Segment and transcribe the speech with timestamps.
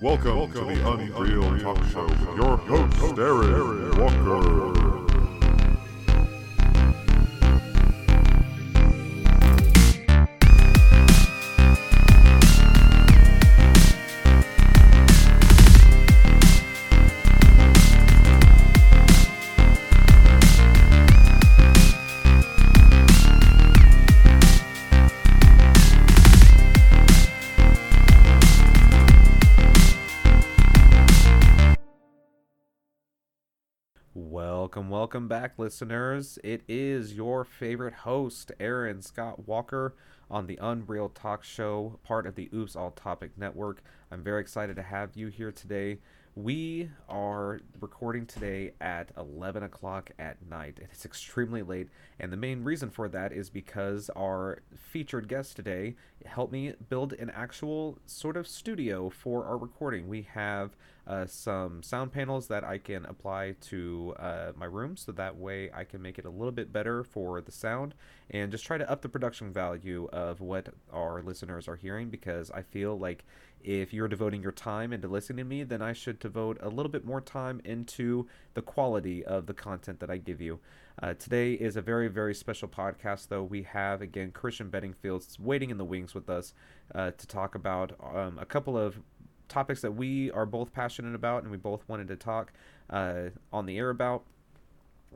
[0.00, 4.89] Welcome, Welcome to the Unreel Talk Show with your host, Aaron Walker.
[35.10, 36.38] Welcome, back, listeners.
[36.44, 39.96] It is your favorite host, Aaron Scott Walker,
[40.30, 43.82] on the Unreel Talk Show, part of the Oops All Topic Network.
[44.12, 45.98] I'm very excited to have you here today.
[46.36, 50.78] We are recording today at 11 o'clock at night.
[50.80, 51.88] It's extremely late,
[52.20, 57.14] and the main reason for that is because our featured guest today helped me build
[57.14, 60.06] an actual sort of studio for our recording.
[60.06, 60.76] We have
[61.06, 65.70] uh, some sound panels that I can apply to uh, my room so that way
[65.74, 67.94] I can make it a little bit better for the sound
[68.30, 72.50] and just try to up the production value of what our listeners are hearing because
[72.50, 73.24] I feel like
[73.62, 76.90] if you're devoting your time into listening to me, then I should devote a little
[76.90, 80.60] bit more time into the quality of the content that I give you.
[81.02, 83.42] Uh, today is a very, very special podcast, though.
[83.42, 86.54] We have, again, Christian Bedingfield waiting in the wings with us
[86.94, 88.98] uh, to talk about um, a couple of
[89.50, 92.52] topics that we are both passionate about and we both wanted to talk
[92.88, 94.24] uh, on the air about.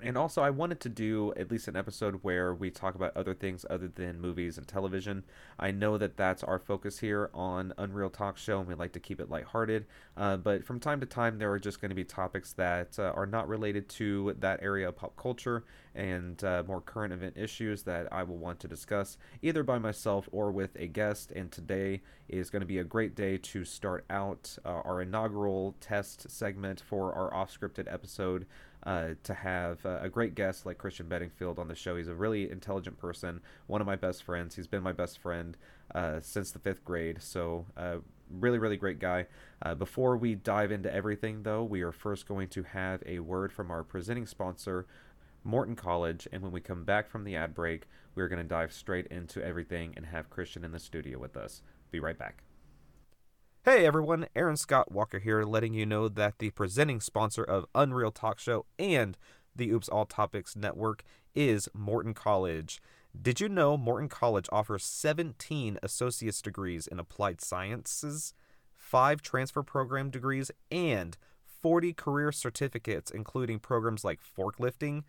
[0.02, 3.32] And also, I wanted to do at least an episode where we talk about other
[3.32, 5.22] things other than movies and television.
[5.58, 9.00] I know that that's our focus here on Unreel Talk Show, and we like to
[9.00, 9.86] keep it lighthearted.
[10.16, 13.12] Uh, but from time to time, there are just going to be topics that uh,
[13.14, 15.64] are not related to that area of pop culture
[15.94, 20.28] and uh, more current event issues that I will want to discuss either by myself
[20.32, 21.30] or with a guest.
[21.30, 25.76] And today is going to be a great day to start out uh, our inaugural
[25.80, 28.46] test segment for our off scripted episode
[28.84, 31.96] uh, to have a great guest like Christian Bedingfield on the show.
[31.96, 34.56] He's a really intelligent person, one of my best friends.
[34.56, 35.56] He's been my best friend
[35.94, 37.96] uh, since the fifth grade, so uh,
[38.30, 39.26] really, really great guy.
[39.62, 43.52] Uh, before we dive into everything, though, we are first going to have a word
[43.52, 44.86] from our presenting sponsor.
[45.44, 47.82] Morton College, and when we come back from the ad break,
[48.14, 51.60] we're going to dive straight into everything and have Christian in the studio with us.
[51.90, 52.42] Be right back.
[53.66, 58.12] Hey everyone, Aaron Scott Walker here, letting you know that the presenting sponsor of Unreel
[58.12, 59.16] Talk Show and
[59.56, 61.02] the Oops All Topics Network
[61.34, 62.82] is Morton College.
[63.18, 68.34] Did you know Morton College offers 17 associate's degrees in applied sciences,
[68.76, 71.16] 5 transfer program degrees, and
[71.62, 75.04] 40 career certificates, including programs like forklifting,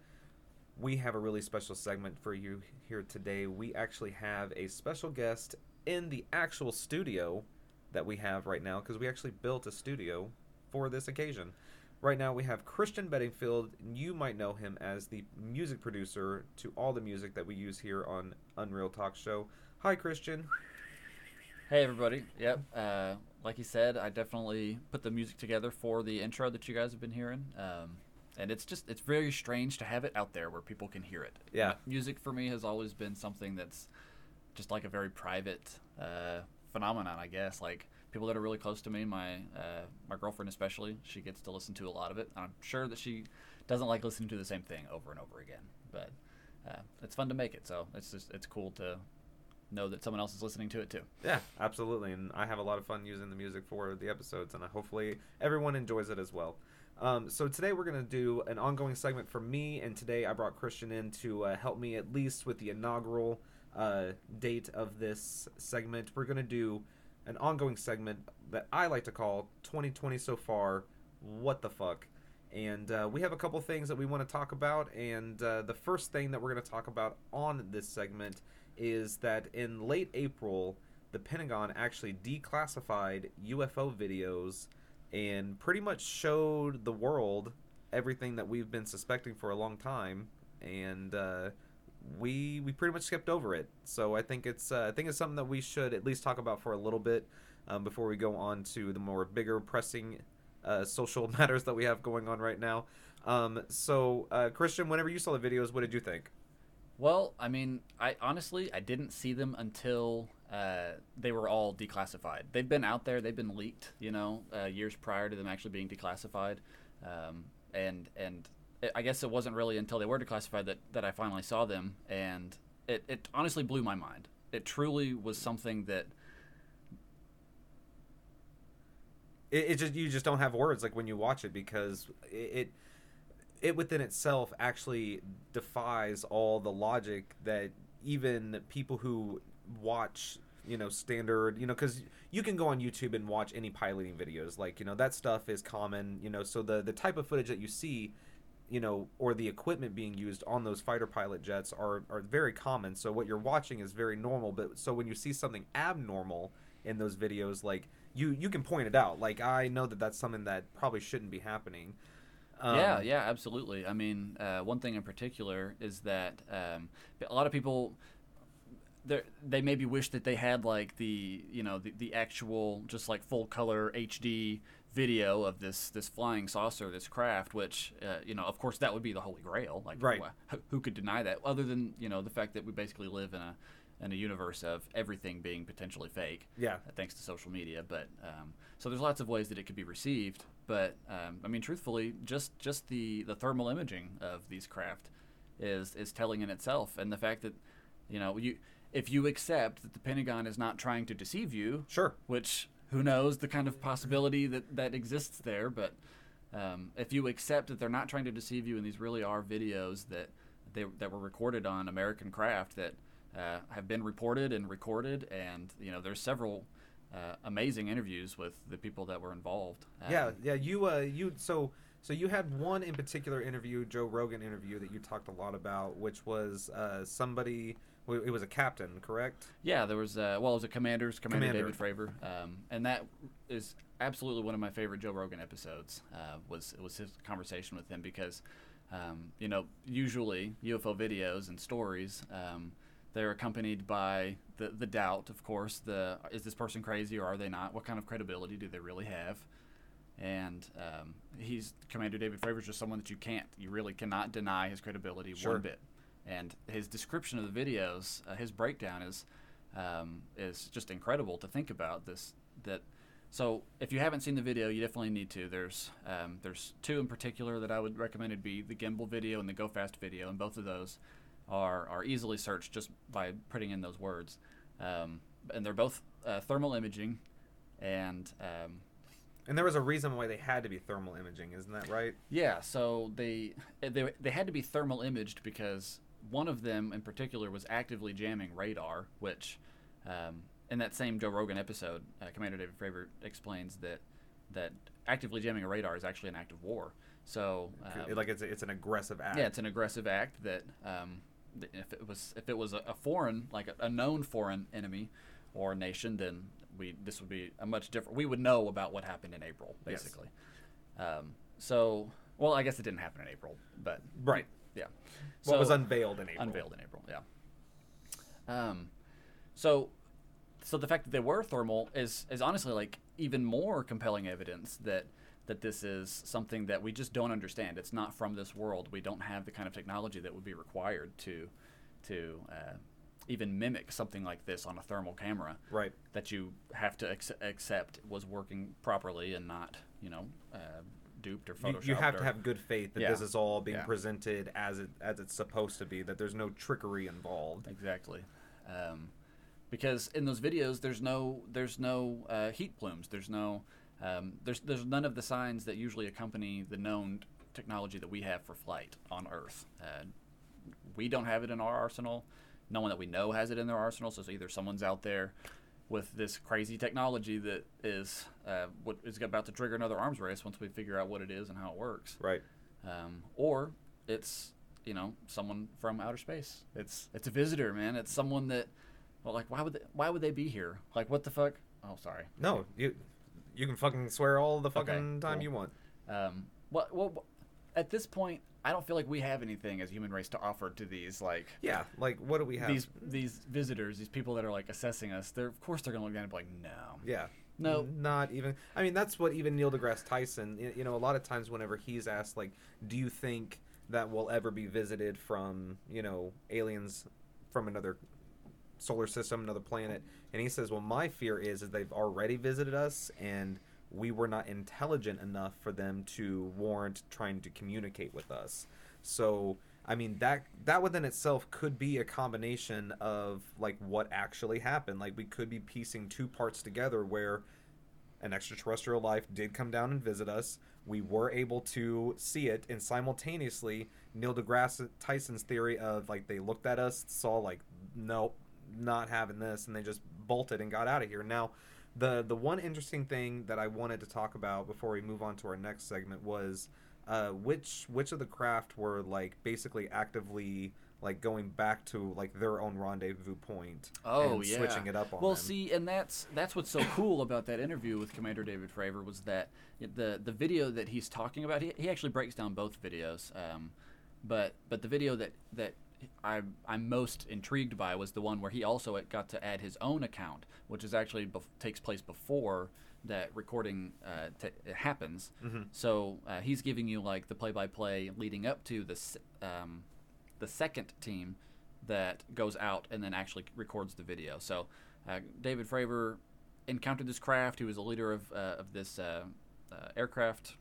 [0.79, 3.47] We have a really special segment for you here today.
[3.47, 5.57] We actually have a special guest
[5.87, 7.43] in the actual studio
[7.93, 10.31] that we have right now because we actually built a studio
[10.71, 11.53] for this occasion.
[12.01, 13.71] Right now we have Christian Bedingfield.
[13.95, 17.79] You might know him as the music producer to all the music that we use
[17.79, 19.47] here on Unreel Talk Show.
[19.79, 20.47] Hi, Christian.
[21.71, 22.25] Hey everybody.
[22.39, 22.61] Yep.
[22.75, 23.15] Uh,
[23.45, 26.91] like you said, I definitely put the music together for the intro that you guys
[26.91, 27.45] have been hearing.
[27.57, 27.97] Um,
[28.37, 31.23] and it's just it's very strange to have it out there where people can hear
[31.23, 31.37] it.
[31.53, 31.75] Yeah.
[31.87, 33.89] Music for me has always been something that's
[34.55, 36.41] just like a very private uh,
[36.73, 37.61] phenomenon, I guess.
[37.61, 41.41] Like people that are really close to me, my uh, my girlfriend especially, she gets
[41.43, 42.31] to listen to a lot of it.
[42.37, 43.25] I'm sure that she
[43.67, 46.11] doesn't like listening to the same thing over and over again, but
[46.69, 47.67] uh, it's fun to make it.
[47.67, 48.99] So it's just it's cool to
[49.71, 51.03] know that someone else is listening to it too.
[51.25, 52.13] Yeah, absolutely.
[52.13, 55.17] And I have a lot of fun using the music for the episodes, and hopefully
[55.41, 56.57] everyone enjoys it as well.
[57.01, 60.35] Um, so today we're going to do an ongoing segment for me, and today I
[60.35, 63.41] brought Christian in to uh, help me at least with the inaugural
[63.77, 66.11] uh, date of this segment.
[66.15, 66.83] We're going to do
[67.27, 68.19] an ongoing segment
[68.51, 70.85] that I like to call 2020 so far.
[71.21, 72.07] What the fuck?
[72.53, 74.95] And uh, we have a couple things that we want to talk about.
[74.95, 78.43] And uh, the first thing that we're going to talk about on this segment
[78.77, 80.77] is that in late April,
[81.13, 84.67] the Pentagon actually declassified UFO videos
[85.13, 87.53] and pretty much showed the world
[87.93, 90.29] everything that we've been suspecting for a long time.
[90.61, 91.51] And uh,
[92.19, 93.69] we we pretty much skipped over it.
[93.85, 96.39] So I think it's uh, I think it's something that we should at least talk
[96.39, 97.27] about for a little bit
[97.69, 100.21] um, before we go on to the more bigger pressing
[100.65, 102.87] uh, social matters that we have going on right now.
[103.25, 106.31] Um, so uh, Christian, whenever you saw the videos, what did you think?
[106.99, 112.43] Well, I mean, I honestly I didn't see them until uh, they were all declassified.
[112.53, 115.71] They've been out there, they've been leaked, you know, uh, years prior to them actually
[115.71, 116.59] being declassified,
[117.05, 117.45] um,
[117.75, 118.49] and and
[118.95, 121.95] I guess it wasn't really until they were declassified that, that I finally saw them,
[122.09, 122.57] and
[122.89, 124.29] it, it honestly blew my mind.
[124.51, 126.07] It truly was something that
[129.51, 132.37] It, it just you just don't have words like when you watch it because it,
[132.37, 132.73] it
[133.61, 135.21] it within itself actually
[135.53, 137.71] defies all the logic that
[138.05, 139.41] even people who
[139.83, 143.71] watch you know standard you know because you can go on youtube and watch any
[143.71, 147.17] piloting videos like you know that stuff is common you know so the the type
[147.17, 148.13] of footage that you see
[148.73, 152.53] you know or the equipment being used on those fighter pilot jets are are very
[152.55, 152.97] common.
[152.97, 156.53] So what you're watching is very normal but so when you see something abnormal
[156.85, 159.21] in those videos like you you can point it out.
[159.21, 161.93] Like i know that that's something that probably shouldn't be happening.
[162.63, 163.85] Um, yeah, yeah, absolutely.
[163.87, 166.89] I mean, uh, one thing in particular is that um,
[167.29, 167.93] a lot of people
[169.05, 173.09] they they maybe wish that they had like the you know the, the actual just
[173.09, 174.61] like full color HD
[174.93, 178.93] video of this this flying saucer, this craft, which uh, you know of course that
[178.95, 179.83] would be the holy grail.
[179.85, 180.21] Like, Right.
[180.51, 181.39] wh- who could deny that?
[181.45, 183.57] Other than you know the fact that we basically live in a
[184.01, 187.85] in a universe of everything being potentially fake yeah uh, thanks to social media.
[187.87, 190.45] But um, so there's lots of ways that it could be received.
[190.67, 195.11] But um, I mean, truthfully, just just the the thermal imaging of these craft
[195.61, 197.55] is is telling in itself, and the fact that
[198.09, 198.57] you know you
[198.93, 203.03] if you accept that the Pentagon is not trying to deceive you, sure which who
[203.03, 205.95] knows the kind of possibility that that exists there, but
[206.55, 209.43] um, if you accept that they're not trying to deceive you, and these really are
[209.43, 210.29] videos that
[210.75, 212.95] they, that were recorded on American craft that
[213.37, 216.65] uh, have been reported and recorded, and you know there's several
[217.15, 219.87] uh, amazing interviews with the people that were involved.
[220.11, 221.71] yeah Um, yeah you uh you so
[222.03, 225.55] so you had one in particular interview joe rogan interview that you talked a lot
[225.55, 227.77] about which was uh somebody
[228.09, 231.47] it was a captain correct Yeah, there was uh, well, it was a Commander's Commander,
[231.49, 231.71] Commander.
[231.71, 233.05] David Fravor, um, and that
[233.49, 236.03] is absolutely one of my favorite Joe Rogan episodes.
[236.13, 238.43] Uh, was was his conversation with him because,
[238.93, 242.23] um, you know, usually UFO videos and stories.
[242.33, 242.73] Um,
[243.15, 245.81] they're accompanied by the, the doubt, of course.
[245.85, 247.75] The is this person crazy or are they not?
[247.75, 249.45] What kind of credibility do they really have?
[250.19, 254.31] And um, he's Commander David Fravor is just someone that you can't, you really cannot
[254.33, 255.53] deny his credibility Sure.
[255.53, 255.79] one bit.
[256.27, 259.25] And his description of the videos, uh, his breakdown is
[259.77, 262.07] um, is just incredible to think about.
[262.07, 262.35] This
[262.65, 262.83] that
[263.31, 265.49] so if you haven't seen the video, you definitely need to.
[265.49, 268.33] There's um, there's two in particular that I would recommend.
[268.33, 270.99] It'd be the gimbal video and the Go Fast video, and both of those
[271.49, 274.39] are are easily searched just by putting in those words.
[274.81, 275.21] Um,
[275.53, 277.19] and they're both uh, thermal imaging,
[277.81, 278.81] and um,
[279.49, 282.15] and there was a reason why they had to be thermal imaging isn't that right
[282.31, 286.01] yeah, so they they they had to be thermal imaged because
[286.31, 289.59] one of them in particular was actively jamming radar, which
[290.07, 294.01] um, in that same Joe Rogan episode, uh, Commander David Fravor explains that
[294.53, 294.73] that
[295.07, 296.93] actively jamming a radar is actually an act of war.
[297.25, 300.63] So um, like it's a, it's an aggressive act yeah, it's an aggressive act that
[300.85, 301.21] um,
[301.73, 305.11] if it was if it was a, foreign like a, a known foreign enemy
[305.55, 306.45] or nation, then
[306.79, 308.17] we this would be a much different.
[308.17, 310.03] We would know about what happened in April, Yes.
[310.03, 310.29] basically.
[310.99, 314.85] Um, so, well, I guess it didn't happen in April, but right yeah.
[315.45, 316.43] what was unveiled in April.
[316.47, 317.03] unveiled in April.
[317.09, 317.19] Yeah.
[318.49, 318.89] Um,
[319.55, 319.89] so,
[320.63, 324.79] so the fact that they were thermal is is honestly like even more compelling evidence
[324.85, 325.07] that
[325.47, 327.77] that this is something that we just don't understand.
[327.79, 328.89] It's not from this world.
[328.93, 331.49] We don't have the kind of technology that would be required to
[332.05, 332.75] to uh,
[333.29, 335.93] even mimic something like this on a thermal camera Right.
[336.13, 340.59] that you have to ac- accept was working properly and not you know uh,
[341.23, 341.87] duped or You, photoshopped.
[341.87, 343.11] you have or- to have good faith that Yeah.
[343.11, 343.85] this is all being Yeah.
[343.85, 346.03] presented as it as it's supposed to be.
[346.03, 347.67] That there's no trickery involved.
[347.69, 348.25] Exactly,
[348.69, 349.09] um,
[349.71, 353.09] because in those videos, there's no there's no uh, heat plumes.
[353.09, 353.63] There's no
[354.03, 357.25] um, there's there's none of the signs that usually accompany the known
[357.55, 359.67] technology that we have for flight on Earth.
[359.81, 360.05] Uh,
[360.97, 362.25] we don't have it in our arsenal.
[362.71, 364.11] No one that we know has it in their arsenal.
[364.11, 365.35] So it's either someone's out there
[365.93, 370.43] with this crazy technology that is uh, what is about to trigger another arms race
[370.43, 372.17] once we figure out what it is and how it works.
[372.19, 372.41] Right.
[372.85, 373.71] Um, or
[374.09, 374.53] it's
[374.87, 376.63] you know someone from outer space.
[376.75, 377.95] It's it's a visitor, man.
[377.97, 378.69] It's someone that
[379.23, 380.79] well, like why would they, why would they be here?
[380.97, 381.55] Like what the fuck?
[381.85, 382.25] Oh, sorry.
[382.41, 382.95] No, you
[383.55, 385.43] you can fucking swear all the fucking Okay, time cool.
[385.43, 385.73] you want.
[386.09, 389.91] Um, what well, wh- at this point, I don't feel like we have anything as
[389.91, 392.69] human race to offer to these like Yeah, like what do we have?
[392.69, 395.31] these these visitors, these people that are like assessing us.
[395.31, 397.27] They're of course they're gonna look down and be like, no, Yeah.
[397.59, 397.87] No.
[397.97, 398.57] Not even.
[398.75, 400.59] I mean, that's what even Neil deGrasse Tyson.
[400.75, 402.53] You know, a lot of times whenever he's asked, like,
[402.87, 407.05] "Do you think that we'll ever be visited from, you know, aliens
[407.53, 407.99] from another
[408.79, 410.03] solar system, another planet?"
[410.33, 413.61] And he says, "Well, my fear is is they've already visited us, and
[413.93, 418.67] we were not intelligent enough for them to warrant trying to communicate with us."
[419.03, 419.59] So.
[419.85, 425.01] I mean that that within itself could be a combination of like what actually happened.
[425.01, 427.43] Like we could be piecing two parts together where
[428.21, 430.61] an extraterrestrial life did come down and visit us.
[430.87, 436.39] We were able to see it, and simultaneously, Neil deGrasse Tyson's theory of like they
[436.39, 437.59] looked at us, saw like,
[437.97, 438.37] nope,
[438.79, 441.25] not having this, and they just bolted and got out of here.
[441.25, 441.51] Now,
[441.97, 445.37] the the one interesting thing that I wanted to talk about before we move on
[445.37, 446.69] to our next segment was
[447.09, 450.73] uh, which which of the craft were like basically actively
[451.03, 455.13] like going back to like their own rendezvous point Oh and yeah, switching it up
[455.13, 455.43] on well, them.
[455.43, 459.21] see, and that's that's what's so cool about that interview with Commander David Fravor was
[459.23, 459.49] that
[459.81, 463.33] the the video that he's talking about, he, he actually breaks down both videos.
[463.37, 463.73] Um,
[464.25, 465.75] but but the video that that
[466.25, 469.77] I I'm most intrigued by was the one where he also got to add his
[469.81, 472.71] own account, which is actually bef- takes place before
[473.05, 475.33] that recording uh, t- happens.
[475.45, 475.63] Mm-hmm.
[475.73, 479.83] So uh, he's giving you like the play-by-play leading up to the s- um,
[480.39, 481.37] the second team
[481.89, 484.39] that goes out and then actually records the video.
[484.39, 484.67] So
[485.09, 486.17] uh, David Fravor
[486.69, 487.59] encountered this craft.
[487.59, 489.25] He was a leader of uh, of this uh,
[489.73, 490.55] uh, aircraft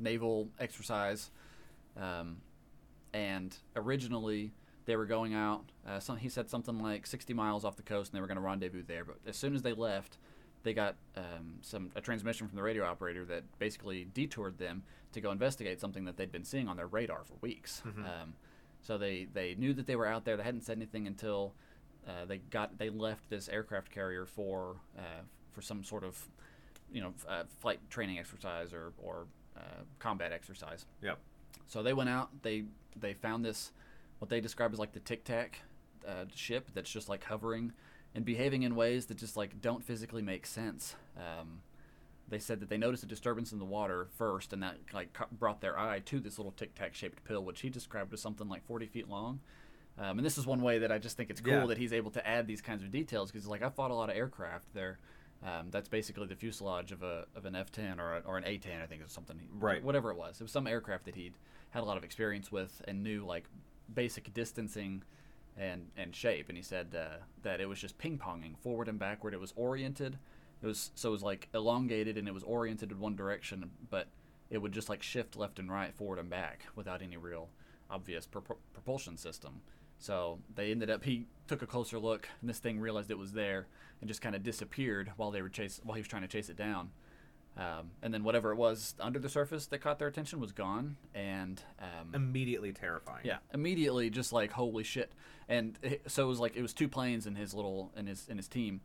[0.00, 1.30] naval exercise,
[1.96, 2.38] um,
[3.12, 4.52] and originally
[4.86, 5.64] they were going out.
[5.86, 8.36] Uh, some, he said something like 60 miles off the coast, and they were going
[8.36, 9.04] to rendezvous there.
[9.04, 10.18] But as soon as they left,
[10.62, 15.20] they got um, some a transmission from the radio operator that basically detoured them to
[15.20, 17.82] go investigate something that they'd been seeing on their radar for weeks.
[17.86, 18.34] Um,
[18.80, 20.36] so they, they knew that they were out there.
[20.36, 21.54] They hadn't said anything until
[22.06, 25.22] uh, they got they left this aircraft carrier for uh,
[25.52, 26.28] for some sort of
[26.90, 30.86] you know uh, flight training exercise or or uh, combat exercise.
[31.02, 31.18] Yep.
[31.66, 32.30] So they went out.
[32.42, 32.64] They
[33.00, 33.72] they found this
[34.18, 35.60] what they describe as like the Tic Tac
[36.06, 37.72] uh, ship that's just like hovering
[38.14, 40.96] and behaving in ways that just like don't physically make sense.
[41.16, 41.60] Um,
[42.28, 45.26] they said that they noticed a disturbance in the water first, and that like ca-
[45.32, 48.48] brought their eye to this little Tic Tac shaped pill, which he described as something
[48.48, 49.40] like 40 feet long.
[49.98, 51.66] Um, and this is one way that I just think it's cool Yeah.
[51.66, 54.10] that he's able to add these kinds of details because like I fought a lot
[54.10, 54.98] of aircraft there.
[55.44, 58.82] Um, that's basically the fuselage of a of an F-10 or, a, or an A-10,
[58.82, 59.40] I think, or something.
[59.58, 59.82] Right.
[59.82, 61.34] Whatever it was, it was some aircraft that he'd
[61.70, 63.44] had a lot of experience with and knew like
[63.92, 65.02] basic distancing
[65.56, 66.48] and and shape.
[66.48, 69.34] And he said uh, that it was just ping ponging forward and backward.
[69.34, 70.18] It was oriented.
[70.62, 74.08] It was so it was like elongated and it was oriented in one direction, but
[74.50, 77.48] it would just like shift left and right, forward and back without any real
[77.90, 79.60] obvious propul- propulsion system.
[79.98, 81.04] So they ended up.
[81.04, 83.66] He took a closer look, and this thing realized it was there,
[84.00, 86.48] and just kind of disappeared while they were chase while he was trying to chase
[86.48, 86.90] it down.
[87.58, 90.96] Um, and then whatever it was under the surface that caught their attention was gone,
[91.14, 93.22] and um, Immediately terrifying.
[93.24, 95.10] yeah, immediately just like holy shit.
[95.48, 98.28] And it, so it was like it was two planes in his little in his
[98.28, 98.80] in his team.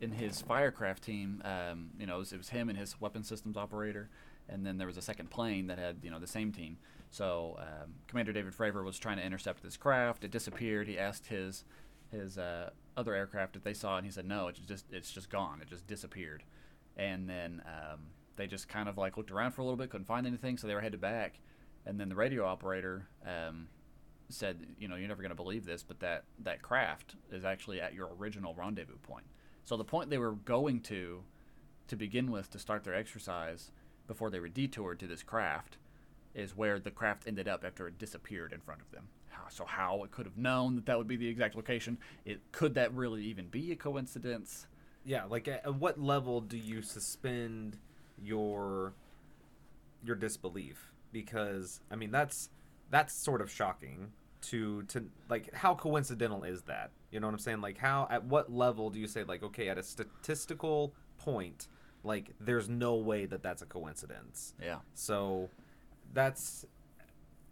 [0.00, 3.22] In his firecraft team, um, you know, it was, it was him and his weapon
[3.22, 4.10] systems operator,
[4.48, 6.76] and then there was a second plane that had you know the same team.
[7.10, 10.24] So um, Commander David Fravor was trying to intercept this craft.
[10.24, 10.86] It disappeared.
[10.88, 11.64] He asked his
[12.10, 14.48] his uh, other aircraft if they saw it, and he said no.
[14.48, 15.60] It's just it's just gone.
[15.62, 16.42] It just disappeared.
[16.96, 18.00] And then um,
[18.36, 20.66] they just kind of like looked around for a little bit, couldn't find anything, so
[20.66, 21.40] they were headed back.
[21.86, 23.68] And then the radio operator um,
[24.28, 27.80] said, you know, you're never going to believe this, but that that craft is actually
[27.80, 29.26] at your original rendezvous point.
[29.64, 31.22] So the point they were going to,
[31.88, 33.70] to begin with, to start their exercise,
[34.06, 35.78] before they were detoured to this craft,
[36.34, 39.08] is where the craft ended up after it disappeared in front of them.
[39.50, 41.98] So how it could have known that that would be the exact location?
[42.24, 44.66] It could that really even be a coincidence?
[45.04, 47.78] Yeah, like at, at what level do you suspend
[48.22, 48.94] your
[50.04, 50.92] your disbelief?
[51.12, 52.50] Because I mean that's
[52.90, 56.90] that's sort of shocking to to like how coincidental is that?
[57.10, 57.60] You know what I'm saying?
[57.60, 61.68] Like how at what level do you say like okay, at a statistical point,
[62.02, 64.54] like there's no way that that's a coincidence.
[64.62, 64.78] Yeah.
[64.94, 65.50] So
[66.12, 66.64] that's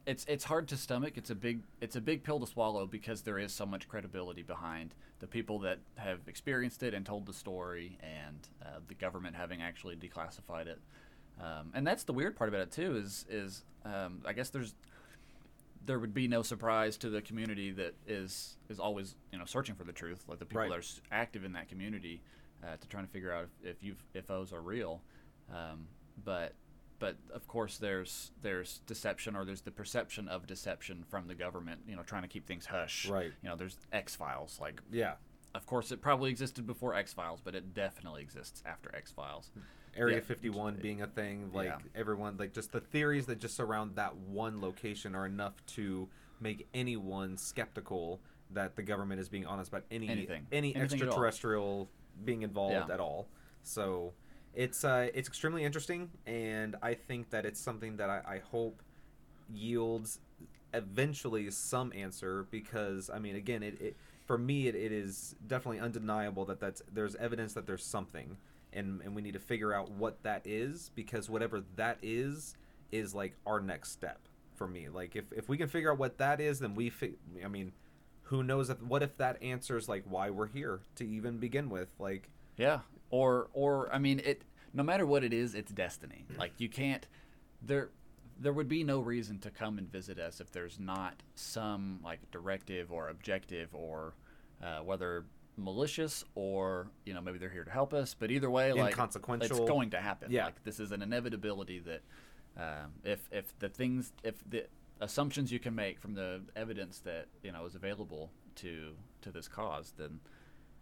[0.06, 1.14] it's it's hard to stomach.
[1.16, 4.42] It's a big it's a big pill to swallow because there is so much credibility
[4.42, 9.36] behind the people that have experienced it and told the story, and uh, the government
[9.36, 10.80] having actually declassified it.
[11.40, 12.96] Um, and that's the weird part about it too.
[12.96, 14.74] Is is um, I guess there's
[15.84, 19.74] there would be no surprise to the community that is is always you know searching
[19.74, 20.70] for the truth, like the people Right.
[20.70, 22.20] that are active in that community
[22.62, 23.76] uh, to trying to figure out if,
[24.14, 25.00] if those are real.
[25.52, 25.86] Um,
[26.24, 26.52] but
[27.02, 31.80] but of course there's there's deception or there's the perception of deception from the government.
[31.88, 33.08] You know, trying to keep things hush.
[33.08, 33.32] Right.
[33.42, 34.58] You know, there's X Files.
[34.60, 35.14] Like, Yeah.
[35.52, 39.50] of course, it probably existed before X Files, but it definitely exists after X Files.
[39.52, 39.60] Hmm.
[39.96, 40.20] Area Yeah.
[40.22, 41.78] 51 being a thing, like Yeah.
[41.96, 46.68] everyone, like just the theories that just surround that one location are enough to make
[46.72, 50.46] anyone skeptical that the government is being honest about any Anything.
[50.52, 51.90] any Anything extraterrestrial
[52.24, 52.94] being involved Yeah.
[52.94, 53.28] at all.
[53.64, 54.14] So
[54.54, 58.82] it's uh, it's extremely interesting, and I think that it's something that I, I hope
[59.52, 60.20] yields
[60.74, 65.80] eventually some answer because I mean again it, it for me it, it is definitely
[65.80, 68.38] undeniable that that's there's evidence that there's something
[68.72, 72.56] and and we need to figure out what that is because whatever that is
[72.90, 74.20] is like our next step
[74.54, 77.16] for me like if if we can figure out what that is then we fi-
[77.44, 77.72] I mean
[78.22, 81.88] who knows if what if that answers like why we're here to even begin with
[81.98, 82.80] like Yeah.
[83.12, 84.42] Or or I mean it
[84.74, 86.24] no matter what it is, it's destiny.
[86.36, 87.06] Like you can't
[87.62, 87.90] there
[88.40, 92.18] there would be no reason to come and visit us if there's not some like
[92.32, 94.14] directive or objective or
[94.62, 95.26] uh, whether
[95.58, 98.94] malicious or you know maybe they're here to help us but either way like
[99.50, 100.46] it's going to happen Yeah.
[100.46, 102.00] like this is an inevitability that
[102.56, 104.64] um, if if the things if the
[105.02, 109.46] assumptions you can make from the evidence that you know is available to to this
[109.46, 110.20] cause then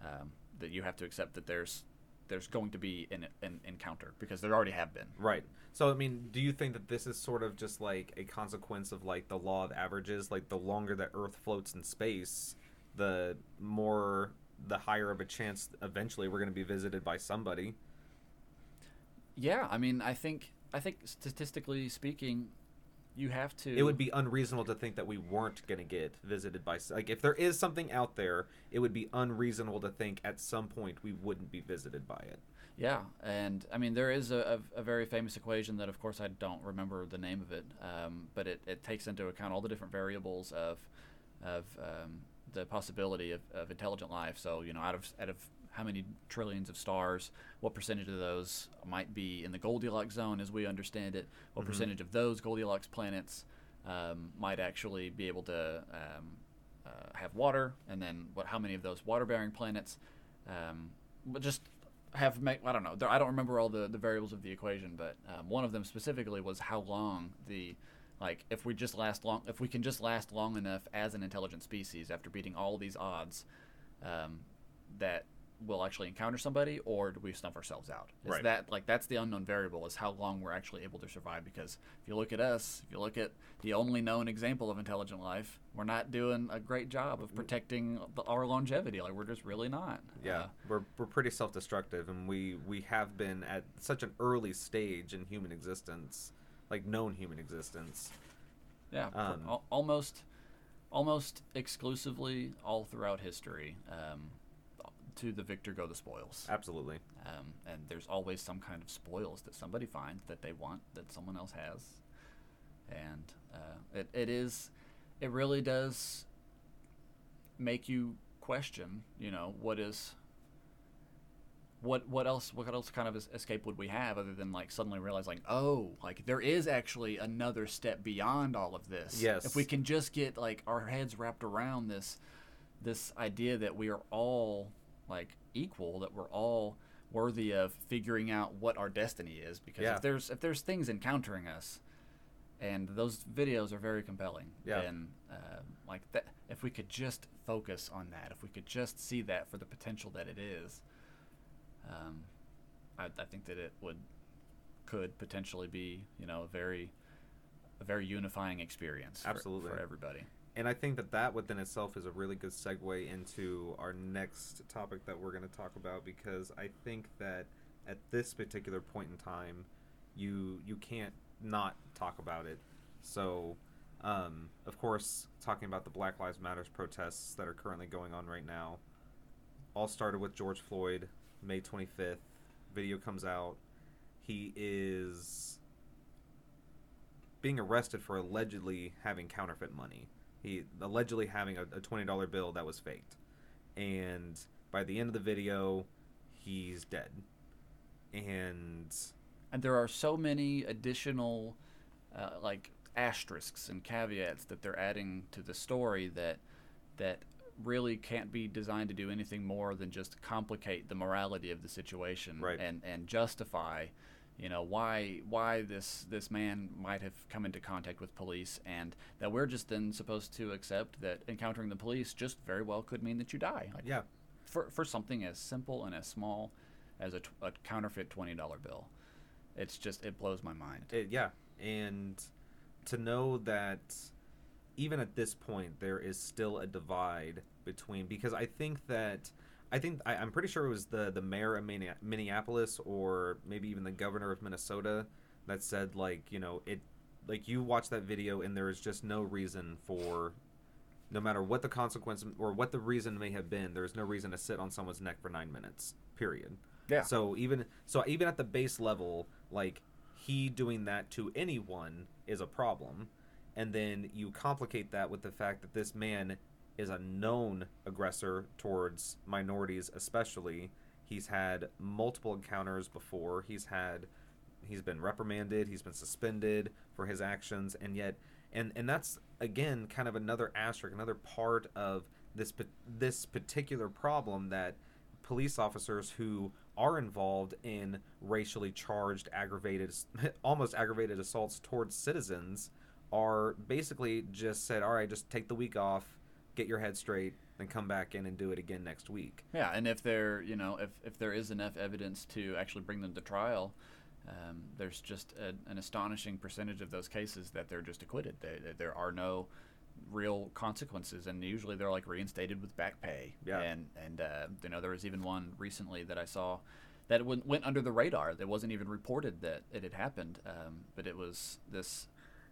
[0.03, 1.83] um, that you have to accept that there's
[2.31, 5.09] there's going to be an, an encounter because there already have been.
[5.19, 5.43] Right.
[5.73, 8.93] So I mean, do you think that this is sort of just like a consequence
[8.93, 10.31] of like the law of averages?
[10.31, 12.57] Like the longer that Earth floats in space,
[12.97, 14.33] the more
[14.67, 17.75] the higher of a chance eventually we're going to be visited by somebody.
[19.37, 22.49] Yeah, I mean, I think I think statistically speaking,
[23.17, 23.77] you have to.
[23.77, 27.11] It would be unreasonable to think that we weren't going to get visited by like
[27.11, 31.03] if there is something out there, it would be unreasonable to think at some point
[31.03, 32.39] we wouldn't be visited by it.
[32.77, 36.21] Yeah, and I mean there is a, a, a very famous equation that, of course,
[36.21, 39.61] I don't remember the name of it, um, but it, it takes into account all
[39.61, 40.79] the different variables of
[41.45, 42.21] of um,
[42.53, 44.39] the possibility of, of intelligent life.
[44.39, 45.37] So you know, out of out of
[45.71, 47.31] how many trillions of stars,
[47.61, 51.29] what percentage of those might be in the Goldilocks zone as we understand it?
[51.55, 53.45] What percentage of those Goldilocks planets
[53.87, 56.27] um, might actually be able to um,
[56.87, 58.47] uh, have water, and then what?
[58.47, 59.99] How many of those water-bearing planets?
[60.49, 60.91] Um,
[61.25, 61.63] but just
[62.15, 62.97] have make I don't know.
[62.97, 65.73] There, I don't remember all the, the variables of the equation, but um, one of
[65.73, 67.77] them specifically was how long the
[68.21, 71.23] like if we just last long if we can just last long enough as an
[71.23, 73.45] intelligent species after beating all these odds
[74.05, 74.41] um,
[74.99, 75.25] that
[75.67, 78.43] we'll actually encounter somebody or do we snuff ourselves out is Right.
[78.45, 81.77] that like that's the unknown variable is how long we're actually able to survive because
[82.03, 85.23] if you look at us if you look at the only known example of intelligent
[85.23, 89.45] life we're not doing a great job of protecting the, our longevity like we're just
[89.45, 94.03] really not Yeah, Uh, we're we're pretty self-destructive, and we we have been at such
[94.03, 96.33] an early stage in human existence,
[96.71, 98.11] like known human existence.
[98.93, 100.23] Yeah, Um, al- almost,
[100.91, 103.77] almost exclusively all throughout history.
[103.89, 104.31] Um,
[105.21, 106.99] to the victor go the spoils, Absolutely.
[107.27, 111.13] um, and there's always some kind of spoils that somebody finds that they want that
[111.13, 111.83] someone else has,
[112.91, 114.71] and uh, it it is,
[115.21, 116.25] it really does
[117.59, 119.03] make you question.
[119.19, 120.15] You know what is.
[121.83, 124.99] What what else what else kind of escape would we have other than like suddenly
[124.99, 129.47] realizing oh like there is actually another step beyond all of this Yes.
[129.47, 132.19] if we can just get like our heads wrapped around this
[132.83, 134.71] this idea that we are all
[135.11, 136.77] like equal that we're all
[137.13, 139.97] worthy of figuring out what our destiny is because Yeah.
[139.97, 141.81] if there's if there's things encountering us
[142.61, 144.83] and those videos are very compelling Yeah.
[144.83, 149.01] and uh, like that if we could just focus on that if we could just
[149.01, 150.81] see that for the potential that it is
[151.89, 152.23] um,
[152.99, 153.97] I, I think that it would
[154.87, 156.91] could potentially be you know a very
[157.81, 159.71] a very unifying experience for- Absolutely.
[159.71, 160.23] for everybody
[160.57, 164.63] And I think that that within itself is a really good segue into our next
[164.69, 167.47] topic that we're going to talk about because I think that
[167.89, 169.65] at this particular point in time,
[170.17, 172.59] you you can't not talk about it.
[173.03, 173.57] So,
[174.03, 178.27] um, of course, talking about the Black Lives Matters protests that are currently going on
[178.27, 178.79] right now,
[179.75, 181.09] all started with George Floyd,
[181.43, 182.17] May 25th.
[182.75, 183.57] Video comes out.
[184.21, 185.59] He is
[187.41, 190.07] being arrested for allegedly having counterfeit money.
[190.43, 193.17] He allegedly having a, a twenty dollar bill that was faked,
[193.77, 194.39] and
[194.71, 195.87] by the end of the video,
[196.33, 197.11] he's dead.
[198.13, 198.95] And
[199.53, 201.57] and there are so many additional
[202.17, 206.39] uh, like asterisks and caveats that they're adding to the story that
[206.97, 207.21] that
[207.63, 211.69] really can't be designed to do anything more than just complicate the morality of the
[211.69, 212.59] situation Right.
[212.59, 213.87] and and justify
[214.41, 218.97] you know why why this this man might have come into contact with police and
[219.19, 223.03] that we're just then supposed to accept that encountering the police just very well could
[223.03, 223.71] mean that you die.
[223.75, 224.03] Like yeah,
[224.45, 226.53] for for something as simple and as small
[226.99, 228.87] as a, t- a counterfeit $20 bill
[229.57, 230.85] it's just it blows my mind.
[230.91, 232.21] It, yeah, and
[232.87, 233.95] to know that
[234.77, 239.31] even at this point there is still a divide between because I think that
[239.73, 241.65] I think I, I'm pretty sure it was the the mayor of
[242.03, 245.07] Minneapolis or maybe even the governor of Minnesota
[245.47, 246.81] that said like you know it
[247.29, 250.33] like you watch that video and there is just no reason for
[251.11, 254.31] no matter what the consequence or what the reason may have been there's no reason
[254.31, 256.57] to sit on someone's neck for nine minutes period
[256.89, 257.03] Yeah.
[257.03, 259.83] so even so even at the base level like
[260.15, 263.09] he doing that to anyone is a problem
[263.57, 266.37] and then you complicate that with the fact that this man
[266.79, 270.71] is a known aggressor towards minorities especially.
[271.05, 273.45] He's had multiple encounters before.
[273.47, 274.07] He's had
[274.69, 278.17] he's been reprimanded he's been suspended for his actions and yet
[278.53, 282.05] and and that's again kind of another asterisk another part of
[282.35, 282.53] this
[282.99, 284.77] this particular problem that
[285.23, 289.93] police officers who are involved in racially charged aggravated
[290.45, 292.71] almost aggravated assaults towards citizens
[293.13, 296.20] are basically just said all right just take the week off
[296.55, 299.71] get your head straight then come back in and do it again next week Yeah,
[299.75, 303.15] and if there, you know, if, if there is enough evidence to actually bring them
[303.15, 303.75] to trial,
[304.29, 308.37] um, there's just a, an astonishing percentage of those cases that they're just acquitted.
[308.41, 309.47] They, there are no
[310.11, 313.35] real consequences, and usually they're like reinstated with back pay.
[313.45, 313.61] Yeah.
[313.61, 316.59] And and uh, you know, there was even one recently that I saw
[317.09, 318.35] that went, went under the radar.
[318.35, 322.09] That wasn't even reported that it had happened, um, but it was this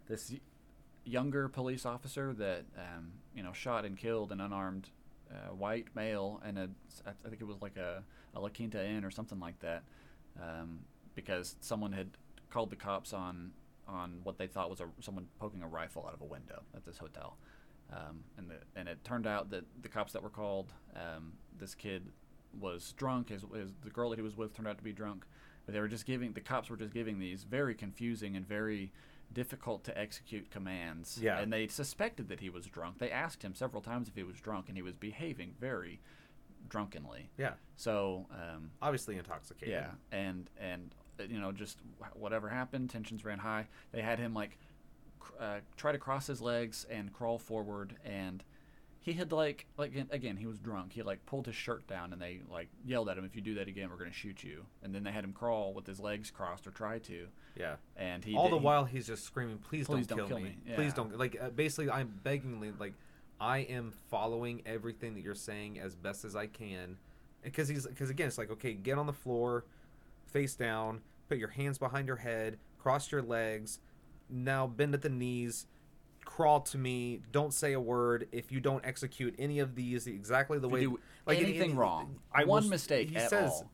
[0.08, 0.34] this
[1.04, 4.90] younger police officer that um, you know shot and killed an unarmed
[5.30, 6.68] uh, white male and a
[7.06, 8.02] I think it was like a,
[8.34, 9.82] a La Quinta Inn or something like that
[10.40, 10.80] um,
[11.14, 12.10] because someone had
[12.50, 13.52] called the cops on
[13.86, 16.84] on what they thought was a someone poking a rifle out of a window at
[16.84, 17.36] this hotel.
[17.90, 21.74] Um, and the, and it turned out that the cops that were called um, this
[21.74, 22.04] kid
[22.60, 23.30] was drunk.
[23.30, 25.24] His, his the girl that he was with turned out to be drunk.
[25.64, 28.92] But they were just giving the cops were just giving these very confusing and very
[29.32, 31.18] difficult to execute commands.
[31.20, 31.38] Yeah.
[31.38, 32.98] and they suspected that he was drunk.
[32.98, 36.00] They asked him several times if he was drunk and he was behaving very
[36.68, 37.30] drunkenly.
[37.36, 37.52] Yeah.
[37.76, 39.74] So um, obviously intoxicated.
[39.74, 41.78] Yeah, and and uh, you know just
[42.14, 43.66] whatever happened, tensions ran high.
[43.92, 44.58] They had him like
[45.20, 48.42] cr- uh, try to cross his legs and crawl forward, and
[49.00, 50.92] he had like like again, again he was drunk.
[50.92, 53.54] He like pulled his shirt down, and they like yelled at him, "If you do
[53.54, 56.30] that again, we're gonna shoot you." And then they had him crawl with his legs
[56.30, 59.58] crossed or try to, yeah and he all did- the he- while he's just screaming
[59.58, 62.72] please, Please don't, don't kill, kill me, me." please don't like uh, basically i'm beggingly
[62.78, 62.92] like
[63.40, 66.96] i am following everything that you're saying as best as i can
[67.42, 69.64] because he's because again it's like okay get on the floor
[70.26, 73.80] face down put your hands behind your head cross your legs
[74.30, 75.66] now bend at the knees
[76.24, 80.58] crawl to me don't say a word if you don't execute any of these exactly
[80.58, 83.70] the way you do like anything wrong, will one s- mistake he says all.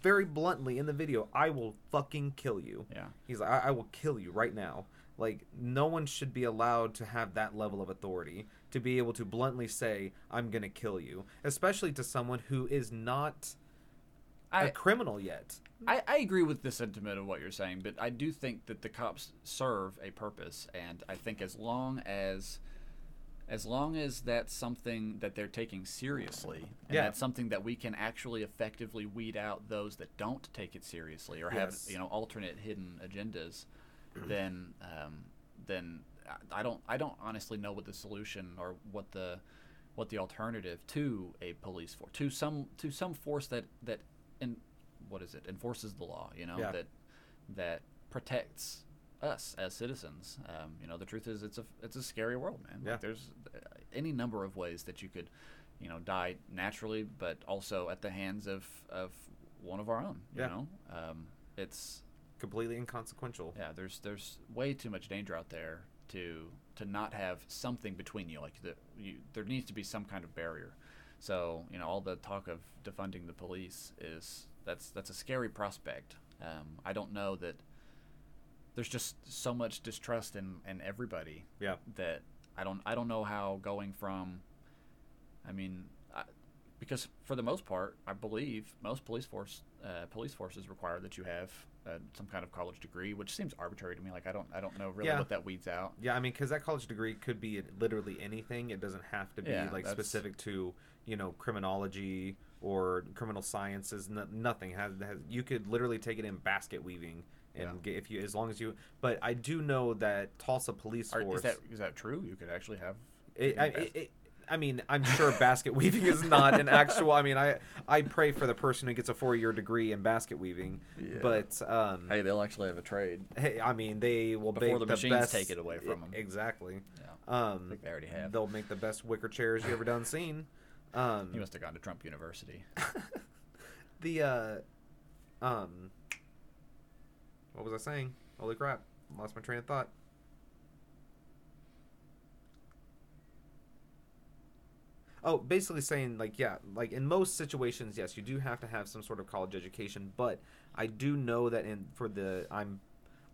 [0.00, 3.06] very bluntly in the video i will fucking kill you yeah.
[3.26, 4.86] He's like, I, I will kill you right now.
[5.18, 9.14] Like, no one should be allowed to have that level of authority to be able
[9.14, 13.54] to bluntly say, I'm going to kill you, especially to someone who is not
[14.52, 15.56] a I, criminal yet.
[15.86, 18.82] I, I agree with the sentiment of what you're saying, but I do think that
[18.82, 22.58] the cops serve a purpose, and I think as long as
[23.48, 27.02] as long as that's something that they're taking seriously, and Yeah.
[27.02, 31.42] that's something that we can actually effectively weed out those that don't take it seriously
[31.42, 33.66] or have you know alternate hidden agendas,
[34.16, 35.26] then um,
[35.66, 39.38] then I- I don't I don't honestly know what the solution or what the
[39.94, 44.00] what the alternative to a police force to some to some force that that
[44.40, 44.56] in
[45.08, 46.72] what is it enforces the law you know Yeah.
[46.72, 46.86] that
[47.56, 48.82] that protects
[49.22, 52.60] us as citizens um, you know the truth is it's a it's a scary world
[52.68, 52.92] man Yeah.
[52.92, 53.58] like there's uh,
[53.94, 55.30] any number of ways that you could
[55.80, 59.12] you know die naturally but also at the hands of of
[59.62, 60.48] one of our own you Yeah.
[60.48, 62.02] know um, it's
[62.38, 63.54] Completely inconsequential.
[63.56, 68.28] yeah there's there's way too much danger out there to to not have something between
[68.28, 70.74] you like the, you, there needs to be some kind of barrier
[71.18, 75.48] so you know all the talk of defunding the police is that's that's a scary
[75.48, 77.56] prospect um, i don't know that
[78.74, 81.76] there's just so much distrust in in everybody Yeah.
[81.94, 82.22] that
[82.58, 84.40] I don't I don't know how going from
[85.48, 86.22] I mean I,
[86.78, 91.16] because for the most part I believe most police force uh, police forces require that
[91.18, 91.50] you have
[91.86, 94.60] uh, some kind of college degree which seems arbitrary to me like I don't I
[94.60, 95.18] don't know really Yeah.
[95.18, 98.70] what that weeds out Yeah, I mean, because that college degree could be literally anything.
[98.70, 100.74] It doesn't have to be Yeah, like specific to
[101.06, 104.08] you know criminology or criminal sciences.
[104.08, 105.18] No, nothing has, has.
[105.28, 107.22] You could literally take it in basket weaving,
[107.54, 107.72] and Yeah.
[107.82, 108.74] get, if you as long as you.
[109.00, 111.38] But I do know that Tulsa Police Are, Force.
[111.38, 112.96] is that is that true you could actually have
[113.36, 114.10] It, I, it, it,
[114.48, 117.10] I mean, I'm sure basket weaving is not an actual.
[117.12, 120.02] I mean, I I pray for the person who gets a four year degree in
[120.02, 121.18] basket weaving, Yeah.
[121.20, 124.86] but um, hey they'll actually have a trade hey, I mean, they will Before the
[124.86, 126.10] the machines best, take it away from them.
[126.14, 126.80] Exactly.
[127.00, 127.06] yeah
[127.52, 130.04] Um, I think they already have They'll make the best wicker chairs you ever done
[130.04, 130.46] seen.
[130.96, 132.64] Um, he must have gone to Trump University
[134.00, 134.54] the uh,
[135.42, 135.90] um,
[137.52, 138.14] what was I saying?
[138.40, 138.80] Holy crap!
[139.18, 139.88] Lost my train of thought.
[145.22, 148.88] Oh, basically saying like yeah, like in most situations, yes, you do have to have
[148.88, 150.40] some sort of college education, but
[150.74, 152.80] I do know that in for the I'm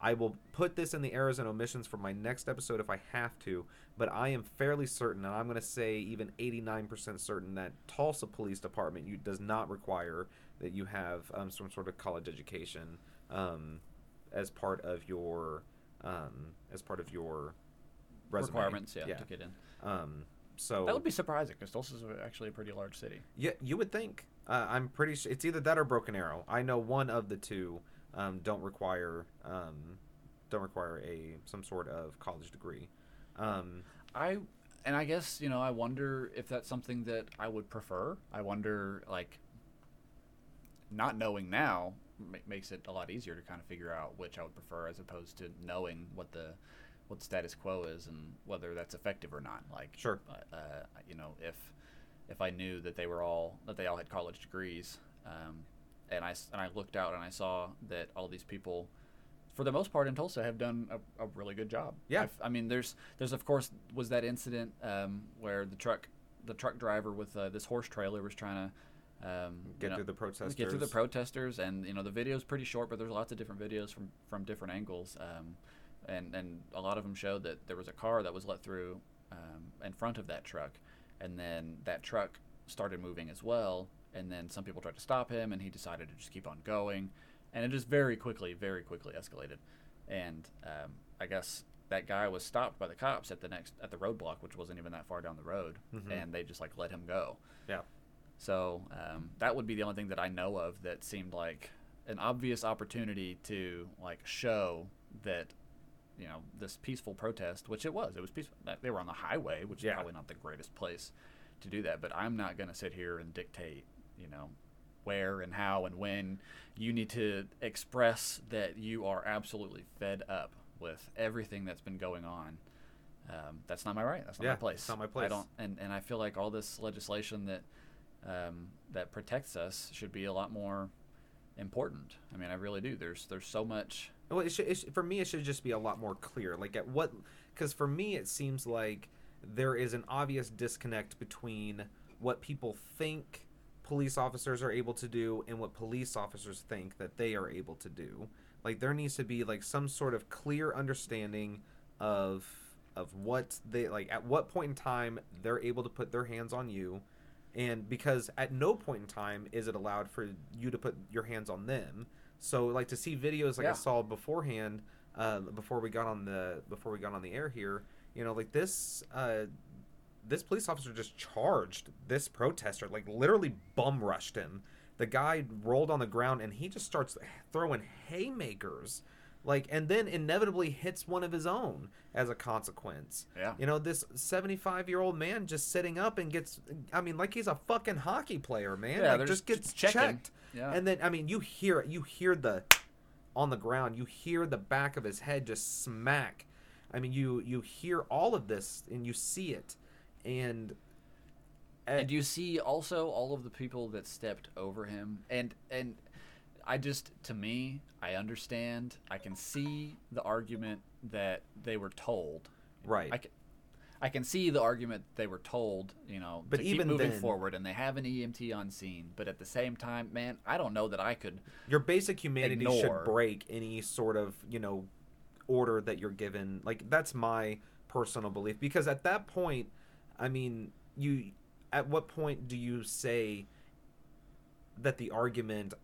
[0.03, 2.99] I will put this in the errors and omissions for my next episode if I
[3.13, 3.65] have to,
[3.97, 8.27] but I am fairly certain, and I'm going to say even 89% certain that Tulsa
[8.27, 10.27] Police Department you, does not require
[10.61, 12.99] that you have um, some sort of college education
[13.31, 13.81] um,
[14.33, 15.63] as part of your
[16.03, 17.55] um, as part of your
[18.33, 18.57] resume.
[18.57, 19.51] requirements yeah, to get in
[19.83, 20.25] Um,
[20.57, 23.77] so that would be surprising because Tulsa is actually a pretty large city yeah, you
[23.77, 24.27] would think.
[24.49, 26.45] Uh, I'm pretty sure it's either that or Broken Arrow.
[26.49, 27.81] I know one of the two
[28.15, 29.99] um, don't require um,
[30.51, 32.89] don't require a some sort of college degree.
[33.37, 33.83] Um,
[34.15, 34.39] I
[34.85, 38.17] and I guess you know I wonder if that's something that I would prefer.
[38.33, 39.39] I wonder like
[40.91, 44.39] not knowing now ma- makes it a lot easier to kind of figure out which
[44.39, 46.55] I would prefer as opposed to knowing what the
[47.09, 49.63] what the status quo is and whether that's effective or not.
[49.73, 50.21] Like Sure.
[50.31, 50.61] uh, uh,
[51.09, 51.55] you know if
[52.29, 55.65] if I knew that they were all that they all had college degrees, um,
[56.13, 58.89] and I and I looked out and I saw that all these people,
[59.55, 61.95] for the most part in Tulsa, have done a, a really good job.
[62.09, 62.23] Yeah.
[62.23, 66.09] I've- I mean, there's there's of course was that incident um, where the truck
[66.45, 68.73] the truck driver with uh, this horse trailer was trying to
[69.25, 70.55] um, you get know, through the protesters.
[70.57, 73.39] get through the protesters, and you know the video's pretty short, but there's lots of
[73.39, 75.57] different videos from from different angles, um,
[76.09, 78.61] and and a lot of them showed that there was a car that was let
[78.63, 80.73] through um, in front of that truck,
[81.21, 85.31] and then that truck started moving as well, and then some people tried to stop
[85.31, 87.11] him, and he decided to just keep on going,
[87.53, 89.59] and it just very quickly, very quickly escalated,
[90.09, 93.91] and um, I guess that guy was stopped by the cops at the next at
[93.91, 96.11] the roadblock, which wasn't even that far down the road, Mhm.
[96.11, 97.37] and they just like let him go.
[97.69, 97.83] Yeah.
[98.39, 101.71] So um, that would be the only thing that I know of that seemed like
[102.09, 104.89] an obvious opportunity to like show
[105.23, 105.55] that
[106.19, 108.17] you know this peaceful protest, which it was.
[108.17, 108.57] It was peaceful.
[108.81, 109.91] They were on the highway, which Yeah.
[109.93, 111.13] is probably not the greatest place
[111.61, 112.01] to do that.
[112.01, 113.85] But I'm not going to sit here and dictate,
[114.23, 114.49] you know,
[115.05, 116.41] where and how and when.
[116.77, 122.25] You need to express that you are absolutely fed up with everything that's been going
[122.25, 122.59] on.
[123.29, 124.23] Um, that's not my right.
[124.25, 124.89] That's not Yeah, my place.
[124.89, 127.63] not my place I don't, and, and I feel like all this legislation that
[128.25, 130.89] um, that protects us should be a lot more
[131.57, 132.15] important.
[132.35, 132.97] I mean, I really do.
[132.97, 134.11] There's there's so much.
[134.31, 136.57] Well, it should, it should, for me, it should just be a lot more clear.
[136.57, 137.13] Like at what,
[137.55, 139.09] because for me, it seems like
[139.43, 141.85] there is an obvious disconnect between
[142.19, 143.45] what people think
[143.93, 147.75] police officers are able to do and what police officers think that they are able
[147.75, 148.27] to do.
[148.65, 151.61] Like there needs to be like some sort of clear understanding
[152.01, 152.47] of
[152.97, 156.55] of what they like at what point in time they're able to put their hands
[156.55, 157.03] on you.
[157.55, 161.25] And because at no point in time is it allowed for you to put your
[161.25, 162.07] hands on them.
[162.41, 164.81] So like to see videos like i saw beforehand
[165.19, 167.83] uh, before we got on the before we got on the air here
[168.15, 169.43] you know like this uh,
[170.27, 174.63] this police officer just charged this protester like literally bum rushed him
[174.99, 177.17] the guy rolled on the ground and he just starts
[177.53, 179.03] throwing haymakers
[179.45, 183.55] like and then inevitably hits one of his own as a consequence Yeah.
[183.59, 186.61] you know, this 75 year old man just sitting up and gets,
[186.93, 189.01] I mean, like he's a fucking hockey player, man.
[189.01, 190.01] Yeah, like, just just gets checking.
[190.01, 190.31] checked.
[190.55, 190.73] Yeah.
[190.73, 191.89] And then, I mean, you hear it.
[191.89, 192.63] You hear the,
[193.35, 196.45] on the ground, you hear the back of his head just smack.
[196.93, 199.75] I mean, you, you hear all of this and you see it.
[200.25, 200.75] And,
[201.87, 205.97] and you see also all of the people that stepped over him and and
[206.65, 210.81] i just to me i understand i can see the argument
[211.11, 212.49] that they were told
[212.87, 213.13] right.
[213.13, 213.31] i can
[214.05, 217.11] I can see the argument they were told, you know, But to even keep moving
[217.13, 219.11] then- forward, and they have an EMT on scene.
[219.15, 221.39] But at the same time, man, I don't know that I could.
[221.69, 222.81] your basic humanity Ignore.
[222.81, 224.87] should break any sort of, you know,
[225.47, 226.63] order that you're given.
[226.65, 229.69] Like that's my personal belief because at that point,
[230.23, 231.33] I mean, you
[231.73, 233.47] at what point do you say
[234.81, 235.75] that the argument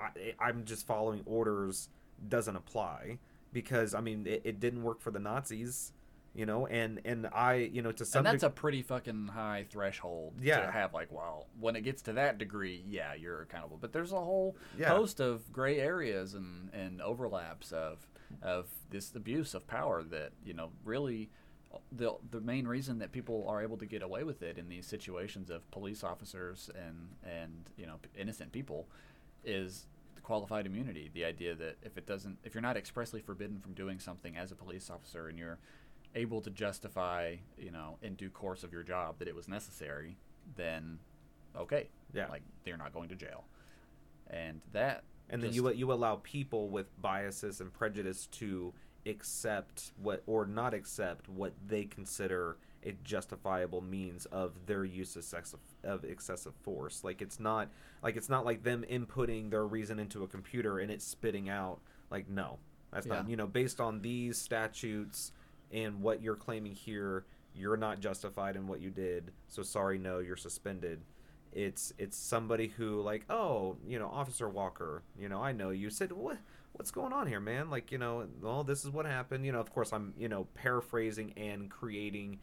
[0.00, 1.88] I, I'm just following orders
[2.28, 3.18] doesn't apply
[3.52, 5.92] because I mean it, it didn't work for the Nazis,
[6.34, 9.28] you know, and and I you know to some and that's deg- a pretty fucking
[9.28, 10.66] high threshold Yeah.
[10.66, 14.12] to have like well when it gets to that degree yeah you're accountable but there's
[14.12, 14.90] a whole Yeah.
[14.90, 18.06] host of gray areas and and overlaps of
[18.42, 21.30] of this abuse of power that you know really
[21.92, 24.86] the the main reason that people are able to get away with it in these
[24.86, 28.86] situations of police officers and and you know innocent people
[29.44, 29.86] is
[30.22, 31.10] qualified immunity.
[31.12, 34.52] The idea that if it doesn't if you're not expressly forbidden from doing something as
[34.52, 35.58] a police officer and you're
[36.14, 40.16] able to justify you know in due course of your job that it was necessary
[40.56, 40.98] then
[41.56, 41.88] okay.
[42.12, 42.28] Yeah.
[42.28, 43.44] like they're not going to jail.
[44.30, 48.72] And that and then you you allow people with biases and prejudice to
[49.08, 55.22] accept what or not accept what they consider a justifiable means of their use of
[55.22, 57.02] excessive, of excessive force.
[57.02, 57.70] Like it's not
[58.02, 61.80] like it's not like them inputting their reason into a computer and it's spitting out
[62.10, 62.58] like no
[62.92, 65.32] that's not you know based on these statutes
[65.72, 70.18] and what you're claiming here you're not justified in what you did so sorry no
[70.18, 71.00] you're suspended.
[71.50, 75.88] It's it's somebody who like oh you know officer walker you know i know you
[75.88, 76.36] said what
[76.72, 77.70] what's going on here man?
[77.70, 79.44] Like you know well this is what happened.
[79.44, 82.40] You know of course i'm you know paraphrasing and creating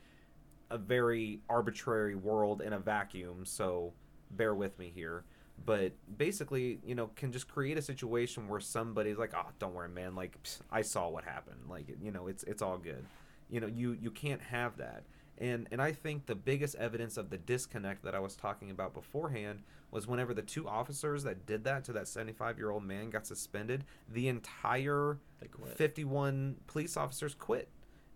[0.71, 3.93] a very arbitrary world in a vacuum so
[4.31, 5.23] bear with me here.
[5.65, 9.89] But basically you know can just create a situation where somebody's like oh don't worry
[9.89, 10.15] man.
[10.15, 11.61] Like psst, i saw what happened.
[11.69, 13.05] Like you know it's it's all good.
[13.49, 15.03] You know you you can't have that
[15.37, 18.93] and and i think the biggest evidence of the disconnect that i was talking about
[18.93, 23.09] beforehand was whenever the two officers that did that to that 75 year old man
[23.09, 25.17] got suspended the entire
[25.75, 27.69] 51 police officers quit.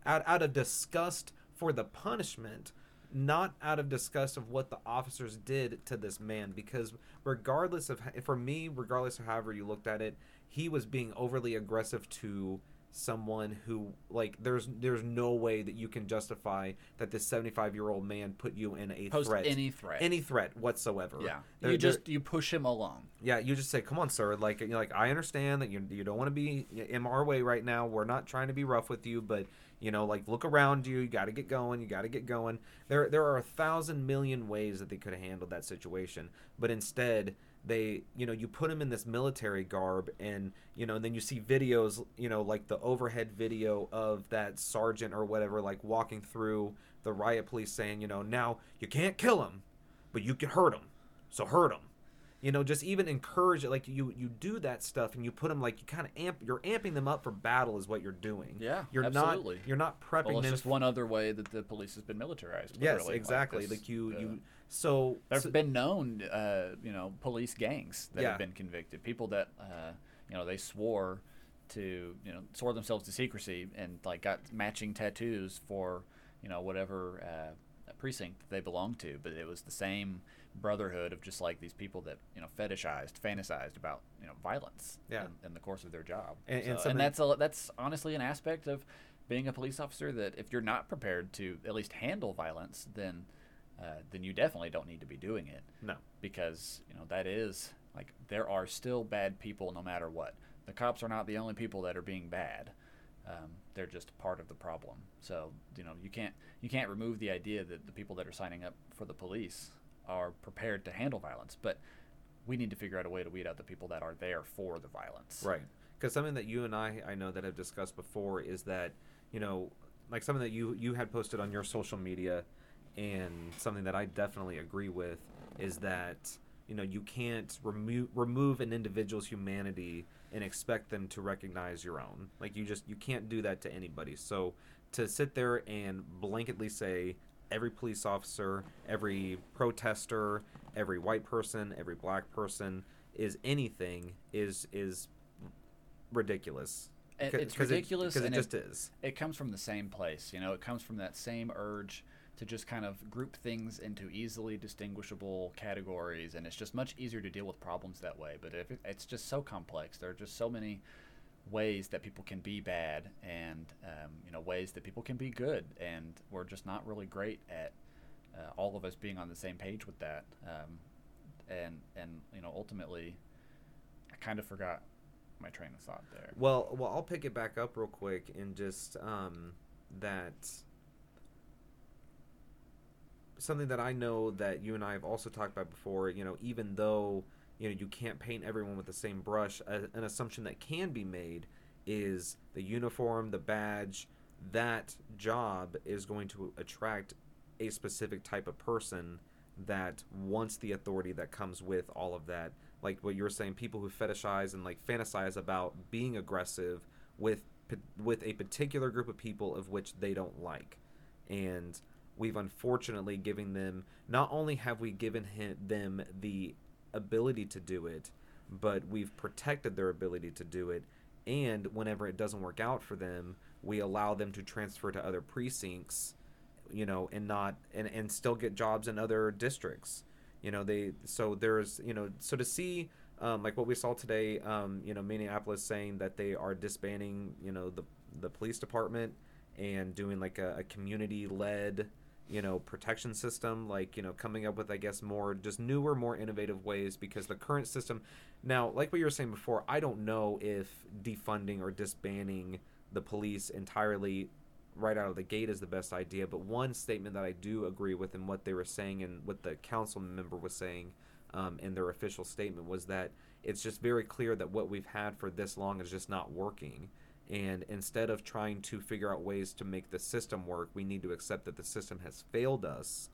[0.05, 2.71] Out out of disgust for the punishment
[3.11, 6.51] not out of disgust of what the officers did to this man.
[6.55, 11.13] Because regardless of for me regardless of however you looked at it he was being
[11.15, 12.59] overly aggressive to
[12.91, 17.89] someone who like there's there's no way that you can justify that this 75 year
[17.89, 21.71] old man put you in a post threat any threat any threat whatsoever yeah There-
[21.71, 24.35] you just you push him along yeah, you just say, "Come on, sir.
[24.35, 27.23] Like, you know, like I understand that you you don't want to be in our
[27.23, 27.85] way right now.
[27.85, 29.45] We're not trying to be rough with you, but
[29.79, 30.99] you know, like look around you.
[30.99, 31.81] You got to get going.
[31.81, 32.59] You got to get going.
[32.87, 36.71] There there are a thousand million ways that they could have handled that situation, but
[36.71, 41.03] instead they you know you put him in this military garb and you know and
[41.03, 45.61] then you see videos you know like the overhead video of that sergeant or whatever
[45.61, 49.61] like walking through the riot police saying you know now you can't kill him
[50.13, 50.83] but you can hurt him
[51.29, 51.81] so hurt him
[52.41, 55.49] you know just even encourage it like you you do that stuff and you put
[55.49, 58.11] them like you kind of amp you're amping them up for battle is what you're
[58.11, 58.55] doing.
[58.59, 59.55] Yeah, you're absolutely.
[59.57, 62.03] not you're not prepping well it's them just one other way that the police has
[62.03, 63.61] been militarized yes exactly.
[63.61, 68.09] this, like, you uh, you so, There's so- been known, uh, you know, police gangs
[68.13, 68.29] that Yeah.
[68.29, 69.03] have been convicted.
[69.03, 69.91] People that, uh,
[70.29, 71.21] you know, they swore
[71.69, 76.03] to, you know, swore themselves to secrecy and like got matching tattoos for,
[76.41, 79.19] you know, whatever uh, precinct they belonged to.
[79.21, 80.21] But it was the same
[80.55, 84.99] brotherhood of just like these people that, you know, fetishized, fantasized about, you know, violence
[85.09, 85.25] Yeah.
[85.25, 86.37] in, in the course of their job.
[86.47, 88.85] And- and So- something- and that's a, that's honestly an aspect of
[89.27, 93.25] being a police officer that if you're not prepared to at least handle violence, then
[93.81, 97.25] uh, then you definitely don't need to be doing it no because you know that
[97.25, 100.35] is like there are still bad people no matter what.
[100.65, 102.71] The cops are not the only people that are being bad.
[103.27, 104.97] Um, they're just part of the problem.
[105.21, 108.31] So you know you can't you can't remove the idea that the people that are
[108.31, 109.71] signing up for the police
[110.07, 111.79] are prepared to handle violence, but
[112.47, 114.43] we need to figure out a way to weed out the people that are there
[114.43, 115.43] for the violence.
[115.45, 115.61] Right.
[115.99, 118.93] Because something that you and I I know that have discussed before is that
[119.31, 119.71] you know
[120.11, 122.43] like something that you you had posted on your social media
[122.97, 125.19] and something that I definitely agree with
[125.57, 126.17] is that
[126.67, 131.99] you know you can't remove remove an individual's humanity and expect them to recognize your
[131.99, 132.29] own.
[132.39, 134.15] Like you just you can't do that to anybody.
[134.15, 134.53] So
[134.93, 137.15] to sit there and blanketly say
[137.51, 140.43] every police officer every protester
[140.75, 142.83] every white person every black person
[143.15, 145.07] is anything is is
[146.11, 146.89] ridiculous.
[147.19, 148.91] It- it's it- ridiculous because it and just is.
[149.01, 150.53] it comes from the same place you know?
[150.53, 152.03] It comes from that same urge
[152.39, 157.19] to just kind of group things into easily distinguishable categories and it's just much easier
[157.19, 160.13] to deal with problems that way but if it, it's just so complex there are
[160.13, 160.81] just so many
[161.51, 165.29] ways that people can be bad and um, you know ways that people can be
[165.29, 167.73] good and we're just not really great at
[168.35, 170.77] uh, all of us being on the same page with that um,
[171.49, 173.15] and and you know ultimately
[174.13, 174.81] i kind of forgot
[175.41, 176.31] my train of thought there.
[176.35, 179.53] Well, well, I'll pick it back up real quick and just um,
[179.99, 180.49] that
[183.39, 186.09] something that I know that you and I have also talked about before.
[186.09, 187.23] You know, even though
[187.57, 190.89] you know you can't paint everyone with the same brush, a, an assumption that can
[190.91, 191.47] be made
[191.85, 194.07] is the uniform, the badge,
[194.51, 197.13] that job is going to attract
[197.59, 199.19] a specific type of person
[199.65, 203.53] that wants the authority that comes with all of that like what you were saying
[203.53, 206.87] people who fetishize and like fantasize about being aggressive
[207.17, 207.41] with
[208.01, 210.77] with a particular group of people of which they don't like
[211.29, 211.81] and
[212.19, 216.53] we've unfortunately given them not only have we given him, them the
[216.93, 218.11] ability to do it
[218.49, 220.83] but we've protected their ability to do it.
[221.27, 225.21] And whenever it doesn't work out for them we allow them to transfer to other
[225.21, 226.15] precincts
[226.71, 230.03] you know and not and, and still get jobs in other districts.
[230.41, 232.89] You know they so there's you know so to see
[233.21, 237.33] um, like what we saw today um, you know minneapolis saying that they are disbanding
[237.43, 237.83] you know the
[238.21, 239.13] the police department
[239.57, 241.89] and doing like a, a community led
[242.29, 245.95] you know protection system like you know coming up with i guess more just newer
[245.95, 248.01] more innovative ways because the current system
[248.43, 250.67] now like what you were saying before i don't know if
[251.01, 252.59] defunding or disbanding
[252.91, 254.29] the police entirely
[254.79, 256.25] right out of the gate is the best idea.
[256.27, 259.43] But one statement that I do agree with and what they were saying and what
[259.43, 260.91] the council member was saying
[261.33, 263.11] um, in their official statement was that
[263.43, 266.89] it's just very clear that what we've had for this long is just not working.
[267.29, 271.03] And instead of trying to figure out ways to make the system work, we need
[271.03, 273.09] to accept that the system has failed us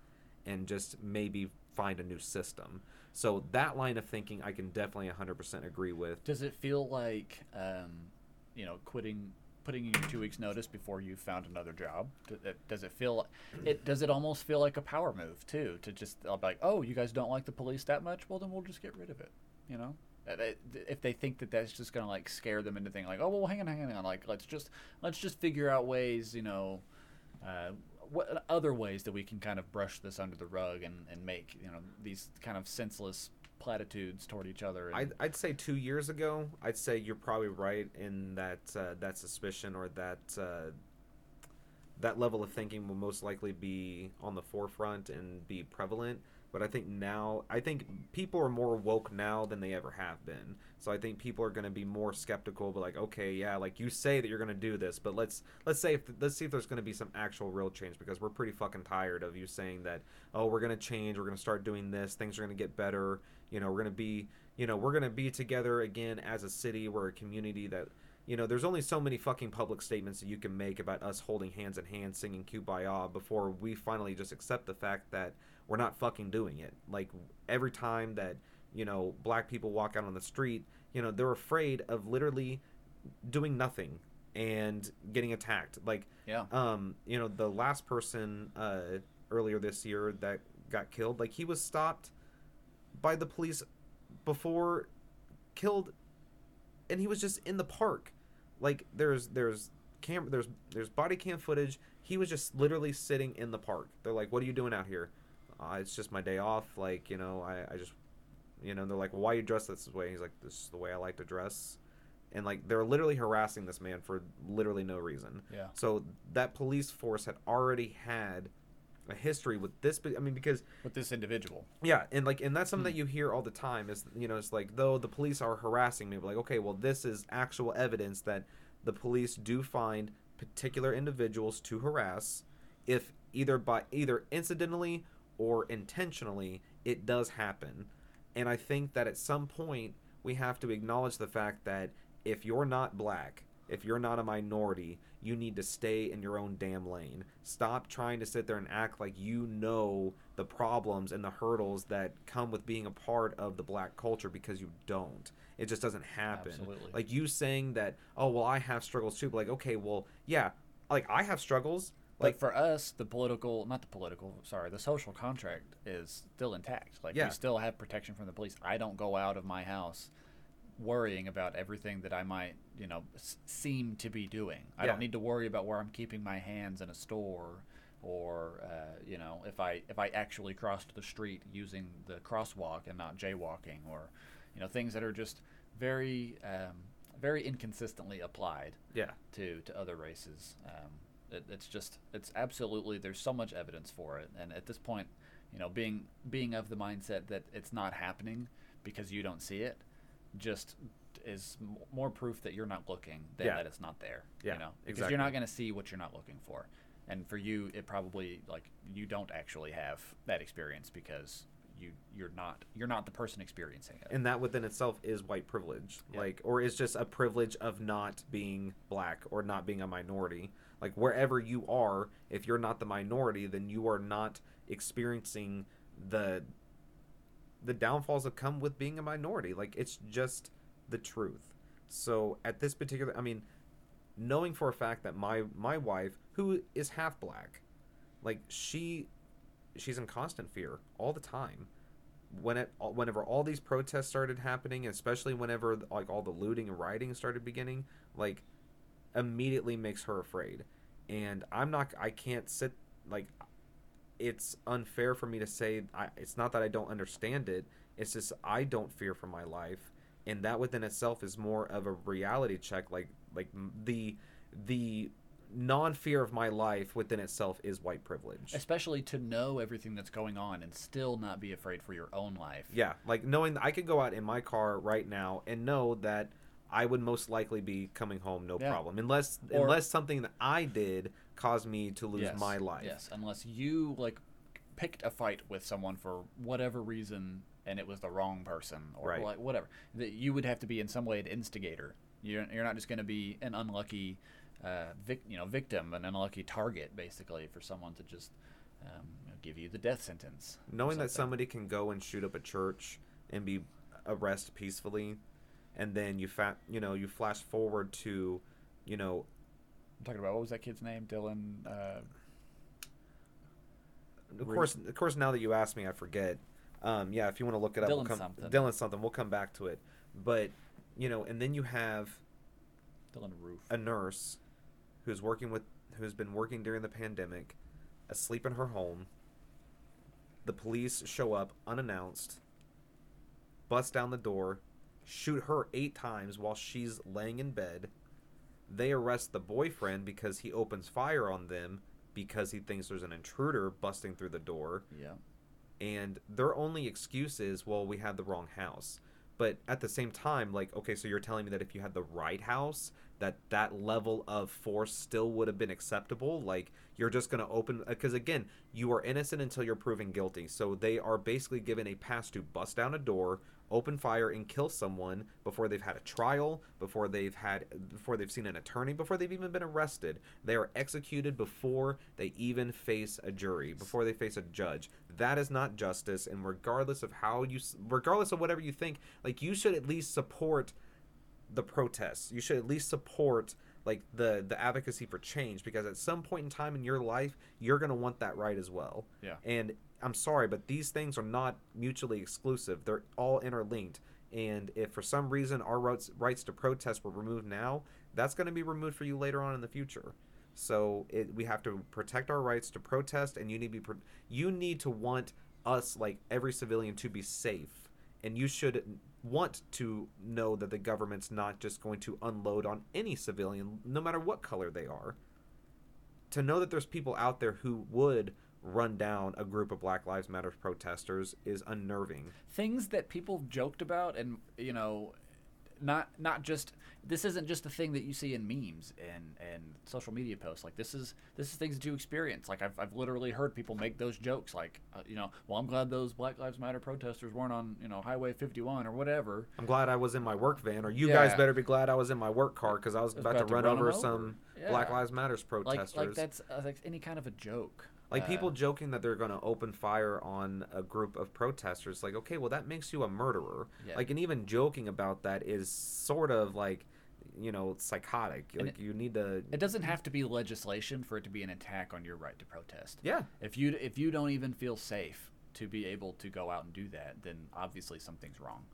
[0.46, 2.82] and just maybe find a new system.
[3.12, 6.24] So that line of thinking, I can definitely 100% agree with.
[6.24, 7.92] Does it feel like, um,
[8.56, 9.32] you know, quitting
[9.66, 12.08] putting in your two weeks notice before you found another job?
[12.70, 13.26] Does it feel
[13.66, 13.84] it?
[13.84, 15.80] Does it almost feel like a power move too?
[15.82, 18.30] To just like, oh, you guys don't like the police that much?
[18.30, 19.32] Well, then we'll just get rid of it.
[19.68, 23.10] You know, uh, if they think that that's just gonna like scare them into thinking
[23.10, 24.70] like, oh, well, hang on, hang on, like let's just
[25.02, 26.82] let's just figure out ways, you know.
[27.46, 27.72] Uh,
[28.12, 31.26] what other ways that we can kind of brush this under the rug and, and
[31.26, 34.92] make you know these kind of senseless platitudes toward each other.
[34.94, 39.18] I'd, I'd say two years ago, I'd say you're probably right in that uh, that
[39.18, 40.72] suspicion or that uh,
[42.02, 46.20] that level of thinking will most likely be on the forefront and be prevalent.
[46.56, 50.26] But I think now, I think people are more woke now than they ever have
[50.26, 50.56] been.
[50.80, 52.72] So I think people are going to be more skeptical.
[52.72, 55.44] But like, okay, yeah, like you say that you're going to do this, but let's
[55.66, 58.22] let's say if let's see if there's going to be some actual real change because
[58.22, 60.02] we're pretty fucking tired of you saying that.
[60.34, 61.18] Oh, we're going to change.
[61.18, 62.16] We're going to start doing this.
[62.16, 63.20] Things are going to get better.
[63.52, 64.30] You know, we're going to be.
[64.56, 66.88] You know, we're going to be together again as a city.
[66.88, 67.90] We're a community that
[68.28, 71.20] you know, there's only so many fucking public statements that you can make about us
[71.20, 75.34] holding hands in hand singing Kumbaya before we finally just accept the fact that
[75.68, 76.74] we're not fucking doing it.
[76.90, 77.10] Like
[77.50, 78.38] every time that
[78.74, 80.64] you know black people walk out on the street,
[80.94, 82.62] you know they're afraid of literally
[83.30, 84.00] doing nothing
[84.36, 85.80] and getting attacked.
[85.86, 89.00] Like yeah, um, you know the last person uh,
[89.32, 90.40] earlier this year that
[90.70, 92.12] got killed, like he was stopped
[93.02, 93.64] by the police
[94.24, 94.88] before
[95.56, 95.92] killed,
[96.90, 98.14] and he was just in the park.
[98.60, 101.80] Like there's there's cam there's there's body cam footage.
[102.02, 103.90] He was just literally sitting in the park.
[104.04, 105.10] They're like, "What are you doing out here?"
[105.72, 106.66] Uh, it's just my day off.
[106.78, 107.94] Like, you know, I, I just,
[108.64, 110.10] you know, they're like, well, why you dress this way?
[110.10, 111.78] He's like, this is the way I like to dress.
[112.32, 115.42] And like, they're literally harassing this man for literally no reason.
[115.54, 115.68] Yeah.
[115.74, 116.04] So
[116.34, 118.50] that police force had already had
[119.10, 120.00] a history with this.
[120.06, 121.66] I mean, because with this individual.
[121.82, 122.96] Yeah, and like, and that's something hmm.
[122.96, 123.90] that you hear all the time.
[123.90, 126.74] Is you know, it's like though the police are harassing me, but like, okay, well,
[126.74, 128.46] this is actual evidence that
[128.84, 132.44] the police do find particular individuals to harass,
[132.86, 135.06] if either by either incidentally
[135.38, 137.86] or intentionally, it does happen.
[138.36, 141.92] And I think that at some point, we have to acknowledge the fact that
[142.26, 146.38] if you're not black, if you're not a minority, you need to stay in your
[146.38, 147.24] own damn lane.
[147.44, 151.86] Stop trying to sit there and act like you know the problems and the hurdles
[151.86, 155.32] that come with being a part of the black culture because you don't.
[155.58, 156.52] It just doesn't happen.
[156.52, 156.92] Absolutely.
[156.94, 159.30] Like you saying that, oh, well, I have struggles too.
[159.30, 160.52] But like, okay, well, yeah,
[160.90, 165.12] like I have struggles like for us, the political, not the political, sorry, the social
[165.12, 167.00] contract is still intact.
[167.04, 167.26] Like yeah.
[167.26, 168.56] we still have protection from the police.
[168.62, 170.10] I don't go out of my house
[170.80, 174.62] worrying about everything that I might, you know, s- seem to be doing.
[174.78, 174.92] I yeah.
[174.92, 177.64] don't need to worry about where I'm keeping my hands in a store
[178.06, 182.82] or uh, you know if I if I actually crossed the street using the crosswalk
[182.88, 184.10] and not jaywalking or
[184.54, 185.42] you know things that are just
[185.80, 186.76] very um,
[187.20, 190.56] very inconsistently applied yeah to to other races.
[190.66, 190.92] Um,
[191.32, 195.08] it, it's just it's absolutely there's so much evidence for it, and at this point,
[195.54, 198.48] you know, being being of the mindset that it's not happening
[198.84, 199.78] because you don't see it,
[200.38, 200.76] just
[201.26, 203.56] is m- more proof that you're not looking than Yeah.
[203.56, 204.24] that it's not there.
[204.44, 205.12] Yeah, you know, because exactly.
[205.14, 206.68] you're not going to see what you're not looking for.
[207.08, 211.48] And for you, it probably like you don't actually have that experience because
[211.80, 214.08] you you're not you're not the person experiencing it.
[214.12, 216.20] and that within itself is white privilege Yeah.
[216.22, 220.52] like or is just a privilege of not being black or not being a minority
[220.86, 225.66] like wherever you are if you're not the minority then you are not experiencing
[226.10, 226.44] the
[227.66, 229.54] the downfalls that come with being a minority.
[229.54, 230.52] Like it's just
[230.90, 231.54] the truth.
[231.88, 233.42] So at this particular i mean
[234.18, 237.62] knowing for a fact that my my wife who is half black
[238.24, 239.08] like she
[239.76, 241.68] she's in constant fear all the time.
[242.42, 246.80] When it whenever all these protests started happening especially whenever like all the looting and
[246.80, 248.44] rioting started beginning like
[249.16, 250.66] immediately makes her afraid
[251.10, 252.74] and i'm not i can't sit
[253.10, 253.28] like
[254.18, 257.66] it's unfair for me to say I, it's not that i don't understand it
[257.98, 259.92] it's just i don't fear for my life
[260.26, 263.48] and that within itself is more of a reality check like like
[263.84, 264.16] the
[264.66, 265.12] the
[265.54, 270.38] non-fear of my life within itself is white privilege Especially to know everything that's going
[270.38, 272.66] on and still not be afraid for your own life.
[272.74, 275.96] Yeah, like knowing that I could go out in my car right now and know
[275.96, 276.30] that
[276.76, 278.70] I would most likely be coming home no Yeah.
[278.70, 282.84] problem, unless Or- unless something that I did caused me to lose Yes, my life.
[282.84, 284.20] Yes, unless you like
[284.76, 289.10] picked a fight with someone for whatever reason and it was the wrong person or
[289.10, 289.22] Right.
[289.24, 289.70] like whatever.
[289.94, 291.96] That you would have to be in some way an instigator.
[292.22, 294.18] You're, you're not just going to be an unlucky,
[294.64, 298.32] uh, vic, you know, victim, an unlucky target, basically, for someone to just
[298.84, 299.08] um,
[299.42, 300.58] give you the death sentence.
[300.72, 303.00] Knowing that somebody can go and shoot up a church
[303.30, 303.62] and be
[304.06, 305.16] arrested peacefully,
[305.78, 308.42] and then you fa- you know you flash forward to,
[308.86, 309.26] you know,
[310.00, 311.06] I'm talking about what was that kid's name?
[311.10, 311.66] Dylan.
[311.66, 312.02] Uh,
[314.40, 316.38] of Re- course, of course, now that you ask me, I forget.
[316.82, 318.50] Um, yeah, if you want to look it up, we'll Dylan come, something.
[318.50, 319.02] Dylan something.
[319.02, 319.80] We'll come back to it,
[320.24, 320.52] but
[320.98, 322.20] you know, and then you have
[323.16, 323.60] Dylann Roof.
[323.70, 324.38] a nurse
[325.06, 325.64] who's working with
[325.98, 327.56] who's been working during the pandemic
[328.10, 329.08] asleep in her home
[330.46, 332.40] the police show up unannounced
[333.70, 334.60] bust down the door
[335.06, 337.90] shoot her eight times while she's laying in bed.
[338.70, 341.84] They arrest the boyfriend because he opens fire on them
[342.14, 344.86] because he thinks there's an intruder busting through the door.
[344.92, 345.16] Yeah.
[345.82, 349.00] and their only excuse is well we had the wrong house.
[349.38, 351.94] But at the same time like okay so you're telling me that if you had
[351.94, 356.42] the right house that that level of force still would have been acceptable?
[356.42, 360.12] Like you're just going to open uh, because again you are innocent until you're proven
[360.12, 360.48] guilty.
[360.48, 363.42] So they are basically given a pass to bust down a door
[363.72, 368.32] open fire and kill someone before they've had a trial before they've had before they've
[368.32, 370.20] seen an attorney before they've even been arrested.
[370.44, 374.90] They are executed before they even face a jury before they face a judge.
[375.18, 379.42] That is not justice and regardless of how you regardless of whatever you think like
[379.42, 380.74] you should at least support
[381.54, 382.32] the protests.
[382.32, 383.56] You should at least support
[383.86, 387.38] like the the advocacy for change because at some point in time in your life
[387.60, 389.06] you're going to want that right as well.
[389.22, 389.36] Yeah.
[389.46, 392.86] and i'm sorry but these things are not mutually exclusive.
[392.86, 394.00] They're all interlinked.
[394.34, 397.84] And if for some reason our rights rights to protest were removed now
[398.14, 400.14] that's going to be removed for you later on in the future.
[400.54, 403.94] So it, we have to protect our rights to protest and you need to be
[404.30, 405.34] you need to want
[405.66, 407.90] us like every civilian to be safe.
[408.24, 408.84] And you should
[409.22, 414.00] want to know that the government's not just going to unload on any civilian no
[414.00, 415.16] matter what color they are.
[416.32, 418.34] To know that there's people out there who would
[418.66, 422.32] run down a group of black lives matter protesters is unnerving.
[422.52, 425.14] Things that people joked about and you know
[425.82, 426.74] not not just
[427.08, 430.64] this isn't just a thing that you see in memes and and social media posts.
[430.64, 432.50] Like this is this is things that you experience.
[432.50, 435.68] Like i've, I've literally heard people make those jokes like uh, you know well i'm
[435.68, 439.48] glad those black lives matter protesters weren't on you know highway 51 or whatever.
[439.60, 441.96] I'm glad i was in my work van or you guys better be glad i
[441.96, 444.38] was in my work car because i was about, to run, over some
[444.70, 445.96] black lives matters like protesters.
[445.96, 449.16] like that's uh, like any kind of a joke Like Uh, people joking that they're
[449.16, 453.04] going to open fire on a group of protesters, like, okay, well, that makes you
[453.04, 453.68] a murderer.
[453.88, 453.96] Yeah.
[453.98, 456.86] Like, and even joking about that is sort of like,
[457.40, 458.46] you know, psychotic.
[458.54, 459.44] And Like, you need to.
[459.52, 462.38] it doesn't have to be legislation for it to be an attack on your right
[462.40, 463.24] to protest Yeah.
[463.42, 466.74] If you if you don't even feel safe to be able to go out and
[466.74, 468.66] do that, then obviously something's wrong.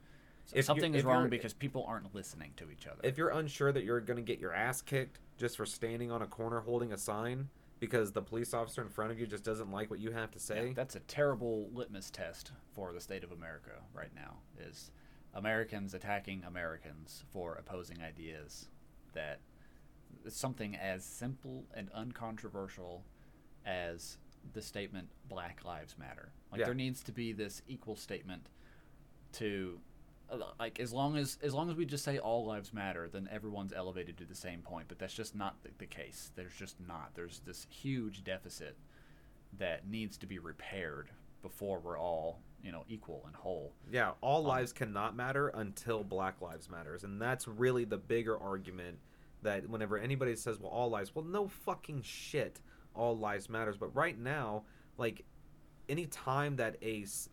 [0.46, 3.00] So If something is wrong because people aren't listening to each other.
[3.04, 6.22] If you're unsure that you're going to get your ass kicked just for standing on
[6.22, 7.50] a corner holding a sign
[7.82, 10.40] because the police officer in front of you just doesn't like what you have to
[10.40, 10.68] say.
[10.68, 14.38] Yeah, that's a terrible litmus test for the state of America right now.
[14.60, 14.92] Is
[15.34, 18.70] Americans attacking Americans for opposing ideas
[19.14, 19.40] that
[20.30, 23.04] something as simple and uncontroversial
[23.66, 24.18] as
[24.54, 26.66] the statement "Black Lives Matter." Like Yeah.
[26.66, 28.48] there needs to be this equal statement
[29.34, 29.80] to
[30.32, 33.28] Uh, like as long as as long as we just say all lives matter, then
[33.32, 34.88] everyone's elevated to the same point.
[34.88, 36.32] But that's just not the, the case.
[36.36, 37.12] There's just not.
[37.16, 38.78] There's this huge deficit
[39.58, 41.10] that needs to be repaired
[41.42, 43.74] before we're all you know equal and whole.
[43.92, 48.38] Yeah, all um, lives cannot matter until Black Lives matters, and that's really the bigger
[48.38, 48.98] argument.
[49.44, 52.62] That whenever anybody says, "Well, all lives," well, no fucking shit,
[52.96, 53.76] all lives matters.
[53.76, 54.64] But right now,
[54.98, 55.26] like,
[55.90, 57.28] any time that a s-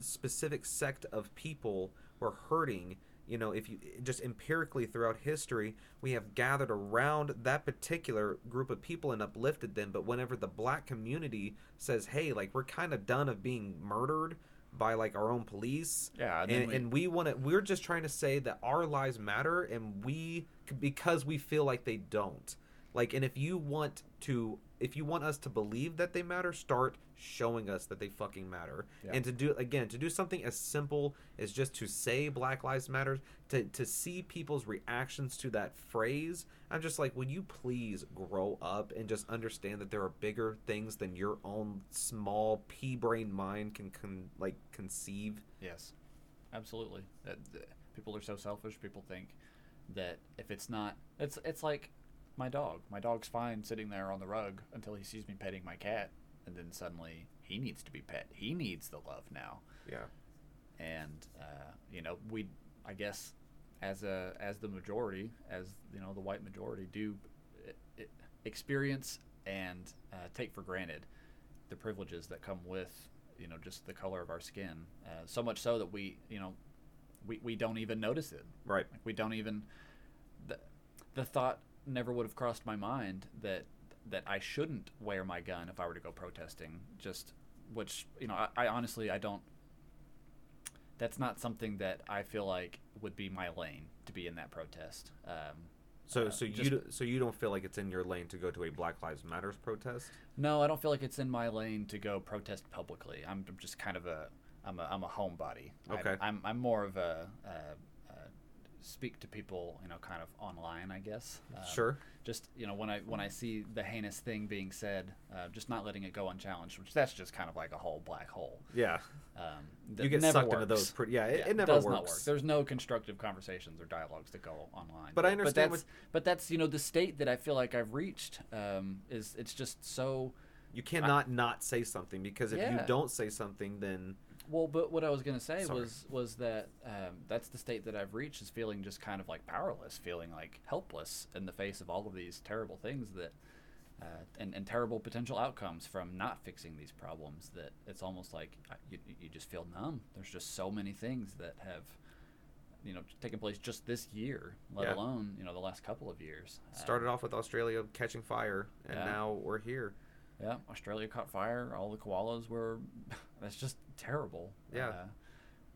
[0.00, 1.92] specific sect of people
[2.22, 2.96] were hurting,
[3.28, 8.70] you know, if you just empirically throughout history, we have gathered around that particular group
[8.70, 9.90] of people and uplifted them.
[9.92, 14.36] But whenever the black community says, "Hey, like, we're kind of done of being murdered."
[14.74, 17.82] by like our own police Yeah, and and, we- and we want to we're just
[17.84, 20.46] trying to say that our lives matter and we
[20.80, 22.56] because we feel like they don't
[22.94, 26.52] like and if you want to if you want us to believe that they matter
[26.52, 29.12] start showing us that they fucking matter Yeah.
[29.14, 32.88] and to do again to do something as simple as just to say black lives
[32.88, 33.18] matter
[33.50, 38.58] to to see people's reactions to that phrase i'm just like will you please grow
[38.60, 43.32] up and just understand that there are bigger things than your own small pea brain
[43.32, 45.92] mind can can like conceive Yes,
[46.52, 47.02] absolutely.
[47.24, 48.80] That, that- people are so selfish.
[48.80, 49.28] People think
[49.94, 51.90] that if it's not, it's it's like
[52.36, 52.80] my dog.
[52.90, 56.10] My dog's fine sitting there on the rug until he sees me petting my cat,
[56.46, 58.26] and then suddenly he needs to be pet.
[58.32, 59.60] He needs the love now,
[59.90, 60.06] yeah
[60.82, 62.46] and uh, you know we,
[62.84, 63.32] I guess,
[63.80, 67.14] as a as the majority, as you know the white majority do
[68.44, 71.06] experience and uh, take for granted
[71.68, 73.08] the privileges that come with
[73.38, 74.86] you know just the color of our skin.
[75.06, 76.54] Uh, so much so that we you know
[77.26, 78.44] we, we don't even notice it.
[78.66, 79.62] right Like we don't even
[80.48, 80.58] the,
[81.14, 83.64] the thought never would have crossed my mind that
[84.10, 86.80] that I shouldn't wear my gun if I were to go protesting.
[86.98, 87.32] Just
[87.72, 89.42] which you know I, I honestly I don't.
[90.98, 94.50] That's not something that I feel like would be my lane to be in that
[94.50, 95.10] protest.
[95.26, 95.68] Um,
[96.04, 98.36] So, Uh, so you just- so you don't feel like it's in your lane to
[98.36, 100.10] go to a Black Lives Matters protest?
[100.36, 103.24] No, I don't feel like it's in my lane to go protest publicly.
[103.26, 104.28] I'm just kind of a
[104.64, 105.70] I'm a I'm a homebody.
[105.88, 106.16] I- Okay.
[106.20, 107.74] I'm I'm more of a, uh
[108.82, 111.40] speak to people, you know, kind of online, I guess.
[111.56, 111.98] Um, Sure.
[112.24, 115.68] Just you know, when I when I see the heinous thing being said, uh, just
[115.68, 118.60] not letting it go unchallenged, which that's just kind of like a whole black hole.
[118.74, 118.98] Yeah,
[119.36, 119.44] Um,
[119.98, 120.92] you get sucked into those.
[120.92, 121.92] Pretty, yeah, it, Yeah, it never does works.
[121.94, 122.20] not work.
[122.24, 125.10] There's no constructive conversations or dialogues that go online.
[125.16, 127.56] But I understand But that's, what- but that's you know the state that I feel
[127.56, 130.32] like I've reached um, is it's just so.
[130.72, 134.14] you cannot not say something because if you don't say something, then
[134.48, 135.80] Well, but what I was gonna say Sorry.
[135.80, 139.28] was was that um, that's the state that I've reached is feeling just kind of
[139.28, 143.32] like powerless, feeling like helpless in the face of all of these terrible things that.
[144.00, 144.06] Uh,
[144.40, 148.74] and, and terrible potential outcomes from not fixing these problems that it's almost like uh,
[148.90, 151.84] you, you just feel numb there's just so many things that have
[152.84, 154.94] you know taken place just this year let Yeah.
[154.94, 158.66] alone you know the last couple of years started Um, off with Australia catching fire,
[158.88, 159.04] and Yeah.
[159.04, 159.94] now we're here.
[160.40, 161.72] Yeah, Australia caught fire.
[161.76, 162.80] All the koalas were.
[163.40, 163.76] That's just
[164.06, 164.52] terrible.
[164.74, 164.88] Yeah.
[164.88, 165.04] Uh,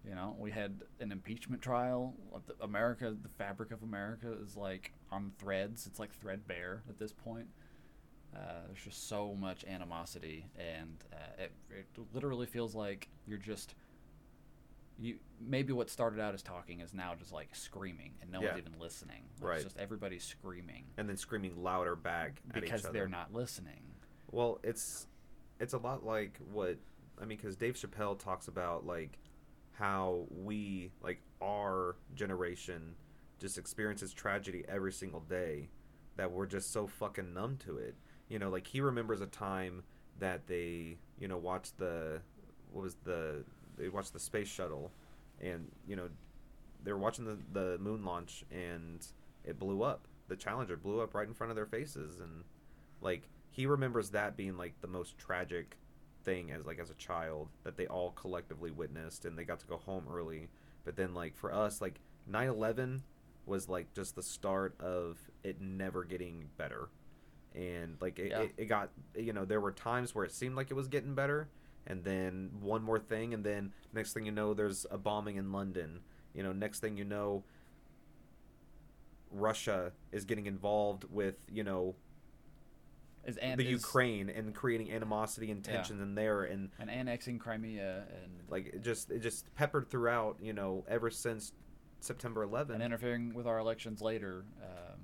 [0.09, 2.15] you know, we had an impeachment trial.
[2.61, 5.87] America, the fabric of America is like on threads.
[5.87, 7.49] It's like threadbare at this point.
[8.35, 13.75] Uh, there's just so much animosity, and uh, it, it literally feels like you're just.
[14.99, 18.53] You maybe what started out as talking is now just like screaming, and no Yeah.
[18.55, 19.25] one's even listening.
[19.41, 19.55] Like, Right.
[19.57, 22.93] It's just everybody's screaming And then screaming louder back at because each other.
[22.95, 23.83] they're not listening.
[24.31, 25.07] Well, it's
[25.61, 26.79] it's a lot like what
[27.21, 29.19] I mean because Dave Chappelle talks about like
[29.73, 32.95] how we like our generation
[33.39, 35.69] just experiences tragedy every single day
[36.17, 37.95] that we're just so fucking numb to it.
[38.29, 39.83] You know, like he remembers a time
[40.19, 42.21] that they you know watched the
[42.73, 43.45] what was the
[43.77, 44.91] they watched the space shuttle
[45.41, 46.09] and you know
[46.83, 49.07] they were watching the the moon launch and
[49.45, 50.07] it blew up.
[50.29, 52.45] The Challenger blew up right in front of their faces and
[53.01, 55.77] like he remembers that being like the most tragic
[56.27, 59.67] thing as like as a child that they all collectively witnessed and they got to
[59.67, 60.49] go home early.
[60.85, 62.01] But then like for us like
[62.31, 63.01] 9-11
[63.47, 66.89] was like just the start of it never getting better.
[67.55, 68.41] And like it, Yeah.
[68.41, 71.15] it, it got you know there were times where it seemed like it was getting
[71.15, 71.49] better.
[71.87, 75.53] And then one more thing and then next thing you know there's a bombing in
[75.53, 76.01] london.
[76.35, 77.45] You know next thing you know
[79.31, 81.95] russia is getting involved with you know
[83.27, 85.73] Is an- the is- Ukraine and creating animosity and Yeah.
[85.75, 90.39] tension in there and and annexing Crimea and like it just it just peppered throughout
[90.41, 91.53] you know ever since
[92.01, 92.75] September 11th.
[92.75, 94.45] and interfering with our elections later.
[94.63, 95.01] Um,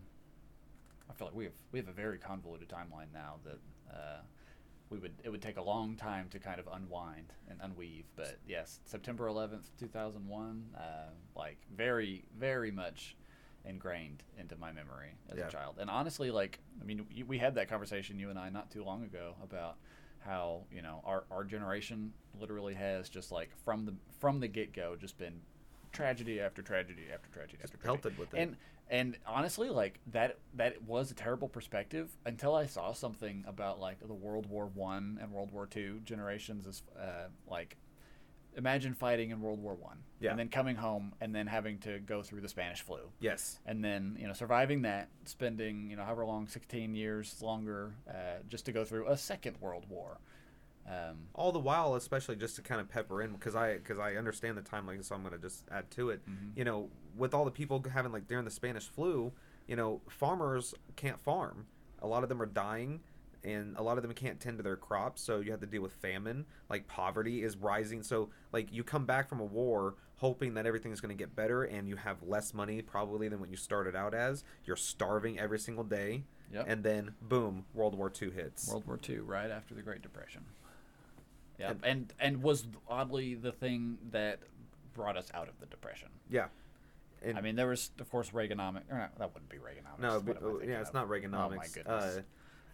[1.10, 3.58] I feel like we have we have a very convoluted timeline now that
[3.92, 4.20] uh,
[4.88, 8.04] we would it would take a long time to kind of unwind and unweave.
[8.14, 13.16] But yes, September 11th, 2001, uh, like very very much
[13.64, 15.46] ingrained into my memory as Yeah.
[15.48, 15.76] a child.
[15.80, 19.04] And honestly, like I mean, we had that conversation you and I not too long
[19.04, 19.76] ago about
[20.20, 24.72] how you know our our generation literally has just like from the from the get
[24.72, 25.40] go just been
[25.92, 27.84] tragedy after tragedy after tragedy after tragedy.
[27.86, 28.38] pelted with it.
[28.38, 28.56] And
[28.90, 33.98] and honestly, like that that was a terrible perspective until I saw something about like
[34.06, 37.76] the World War One and World War Two generations as uh, like
[38.56, 40.30] imagine fighting in World War One Yeah.
[40.30, 43.58] and then coming home and then having to go through the Spanish flu Yes.
[43.66, 48.12] and then you know surviving that, spending you know however long, 16 years longer, uh,
[48.48, 50.18] just to go through a second World War.
[50.84, 54.16] Um, all the while especially just to kind of pepper in because i because i
[54.16, 56.58] understand the timeline so i'm going to just add to it Mm-hmm.
[56.58, 59.30] you know with all the people having like during the spanish flu
[59.68, 61.66] you know farmers can't farm
[62.00, 62.98] a lot of them are dying
[63.44, 65.82] and a lot of them can't tend to their crops so you have to deal
[65.82, 70.54] with famine like poverty is rising so like you come back from a war hoping
[70.54, 73.56] that everything's going to get better and you have less money probably than what you
[73.56, 76.64] started out as you're starving every single day Yep.
[76.68, 80.42] and then boom world war ii hits World War II, right after the Great Depression.
[81.58, 84.40] Yeah, and and was oddly the thing that
[84.92, 86.08] brought us out of the depression.
[86.28, 86.48] yeah
[87.22, 88.82] and I mean, there was of course Reaganomics.
[88.90, 90.00] Or not, that wouldn't be Reaganomics.
[90.00, 90.94] No, but, uh, yeah, it's of?
[90.94, 91.52] not Reaganomics.
[91.52, 92.16] Oh my goodness.
[92.18, 92.22] Uh,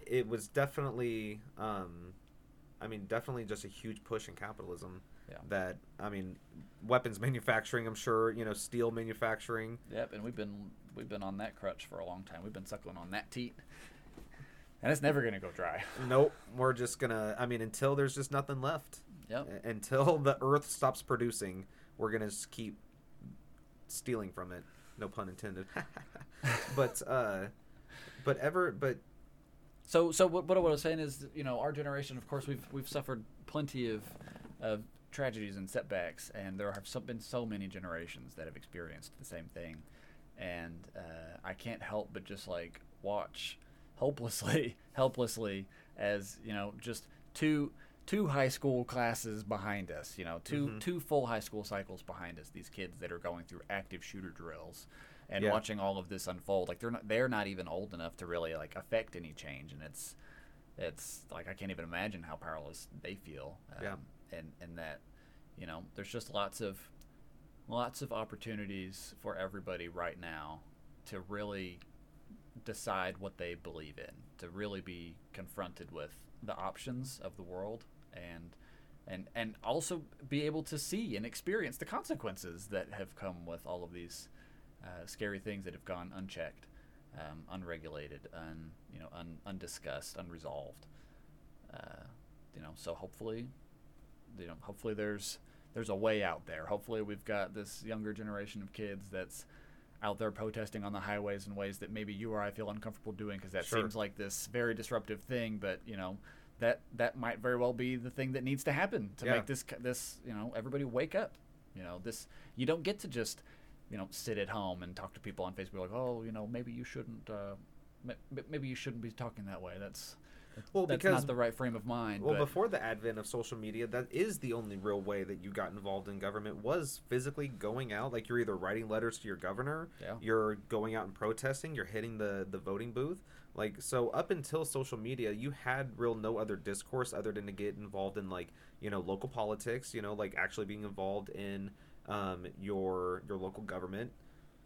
[0.09, 2.13] it was definitely, um,
[2.81, 5.03] I mean, definitely just a huge push in capitalism.
[5.31, 5.37] Yeah.
[5.51, 6.37] That I mean,
[6.87, 7.87] weapons manufacturing.
[7.87, 9.79] I'm sure you know steel manufacturing.
[9.93, 12.41] Yep, and we've been we've been on that crutch for a long time.
[12.43, 13.55] We've been suckling on that teat,
[14.83, 15.83] and it's never gonna go dry.
[16.09, 17.37] Nope, we're just gonna.
[17.39, 19.01] I mean, until there's just nothing left.
[19.29, 19.65] Yep.
[19.65, 21.67] Until the Earth stops producing,
[21.99, 22.79] we're gonna just keep
[23.87, 24.65] stealing from it.
[24.99, 25.67] No pun intended.
[26.75, 27.41] but uh,
[28.25, 28.97] but ever but
[29.89, 32.65] So, so what, what I was saying is, you know, our generation, of course, we've
[32.73, 34.03] we've suffered plenty of
[34.61, 39.13] of tragedies and setbacks, and there have so, been so many generations that have experienced
[39.19, 39.79] the same thing,
[40.37, 43.59] and uh, I can't help but just like watch
[43.97, 45.67] hopelessly, helplessly,
[45.97, 47.73] as you know, just two
[48.05, 52.39] two high school classes behind us, you know, 2 two full high school cycles behind
[52.39, 52.51] us.
[52.51, 54.87] These kids that are going through active shooter drills
[55.29, 55.51] and Yeah.
[55.53, 58.55] watching all of this unfold like they're not they're not even old enough to really
[58.55, 60.15] like affect any change and it's
[60.79, 63.97] it's like i can't even imagine how powerless they feel um, Yeah.
[64.39, 65.01] and and that
[65.59, 66.79] you know there's just lots of
[67.69, 70.61] lots of opportunities for everybody right now
[71.07, 71.79] to really
[72.65, 77.85] decide what they believe in to really be confronted with the options of the world
[78.15, 78.57] and
[79.07, 83.67] and and also be able to see and experience the consequences that have come with
[83.67, 84.29] all of these
[84.85, 86.67] uh, scary things that have gone unchecked,
[87.19, 90.87] um, unregulated, un, you know, un, undiscussed, unresolved.
[91.73, 92.05] Uh,
[92.55, 93.47] you know, so hopefully,
[94.39, 95.39] you know, hopefully there's
[95.75, 96.67] there's a way out there.
[96.67, 99.45] Hopefully we've got this younger generation of kids that's
[100.03, 103.13] out there protesting on the highways in ways that maybe you or I feel uncomfortable
[103.13, 103.81] doing because that Sure.
[103.81, 105.59] seems like this very disruptive thing.
[105.59, 106.17] But you know,
[106.61, 109.33] that that might very well be the thing that needs to happen to Yeah.
[109.37, 111.33] make this this you know everybody wake up.
[111.77, 112.27] You know, this
[112.57, 113.43] you don't get to just
[113.91, 116.47] you know sit at home and talk to people on Facebook like, oh, you know,
[116.47, 117.29] maybe you shouldn't.
[117.31, 117.55] Uh,
[118.05, 119.75] ma- ma- maybe you shouldn't be talking that way.
[119.79, 120.17] That's
[120.73, 122.23] well that's because not the right frame of mind.
[122.23, 125.43] Well, but before the advent of social media, that is the only real way that
[125.43, 128.13] you got involved in government was physically going out.
[128.13, 130.15] Like you're either writing letters to your governor, Yeah.
[130.21, 133.19] you're going out and protesting, you're hitting the the voting booth.
[133.55, 137.53] Like so, up until social media, you had real no other discourse other than to
[137.53, 138.49] get involved in like
[138.81, 139.95] you know local politics.
[139.95, 141.71] You know, like actually being involved in
[142.09, 144.11] um, your your local government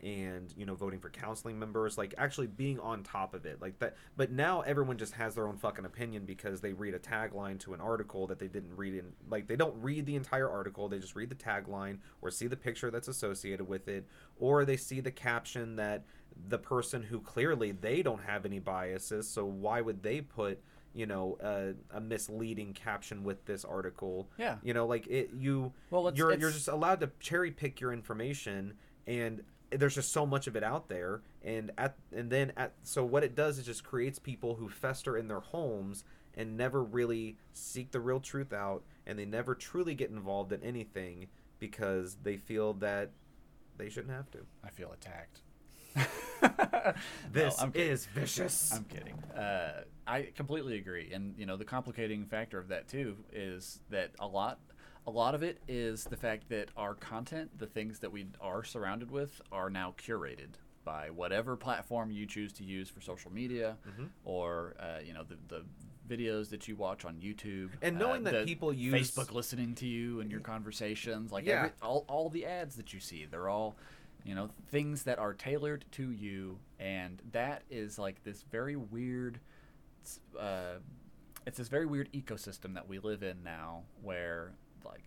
[0.03, 3.79] and you know voting for counseling members like actually being on top of it like
[3.79, 7.59] that but now everyone just has their own fucking opinion because they read a tagline
[7.59, 10.89] to an article that they didn't read in like they don't read the entire article
[10.89, 14.05] they just read the tagline or see the picture that's associated with it
[14.39, 16.05] or they see the caption that
[16.49, 20.61] the person who clearly they don't have any biases so why would they put
[20.95, 24.57] you know a, a misleading caption with this article Yeah.
[24.63, 27.93] you know like it you Well, it's- you're you're just allowed to cherry pick your
[27.93, 28.75] information
[29.07, 33.05] and there's just so much of it out there and at and then at so
[33.05, 37.37] what it does is just creates people who fester in their homes and never really
[37.55, 41.27] seek the real truth out and they never truly get involved in anything
[41.59, 43.11] because they feel that
[43.79, 45.41] they shouldn't have to I feel attacked.
[47.33, 49.15] this I'm is vicious I'm kidding.
[49.37, 54.11] Uh, I completely agree, and you know the complicating factor of that too is that
[54.19, 54.59] a lot,
[55.07, 58.65] a lot of it is the fact that our content, the things that we are
[58.65, 63.77] surrounded with, are now curated by whatever platform you choose to use for social media,
[64.25, 65.65] or uh, you know the, the
[66.09, 69.87] videos that you watch on YouTube, And knowing uh, that people use- Facebook listening to
[69.87, 71.59] you and your conversations, like Yeah.
[71.59, 73.77] every, all all the ads that you see, they're all
[74.25, 79.41] you know things that are tailored to you, and that is like this very weird
[80.39, 80.79] uh,
[81.47, 84.53] it's this very weird ecosystem that we live in now, where
[84.85, 85.03] like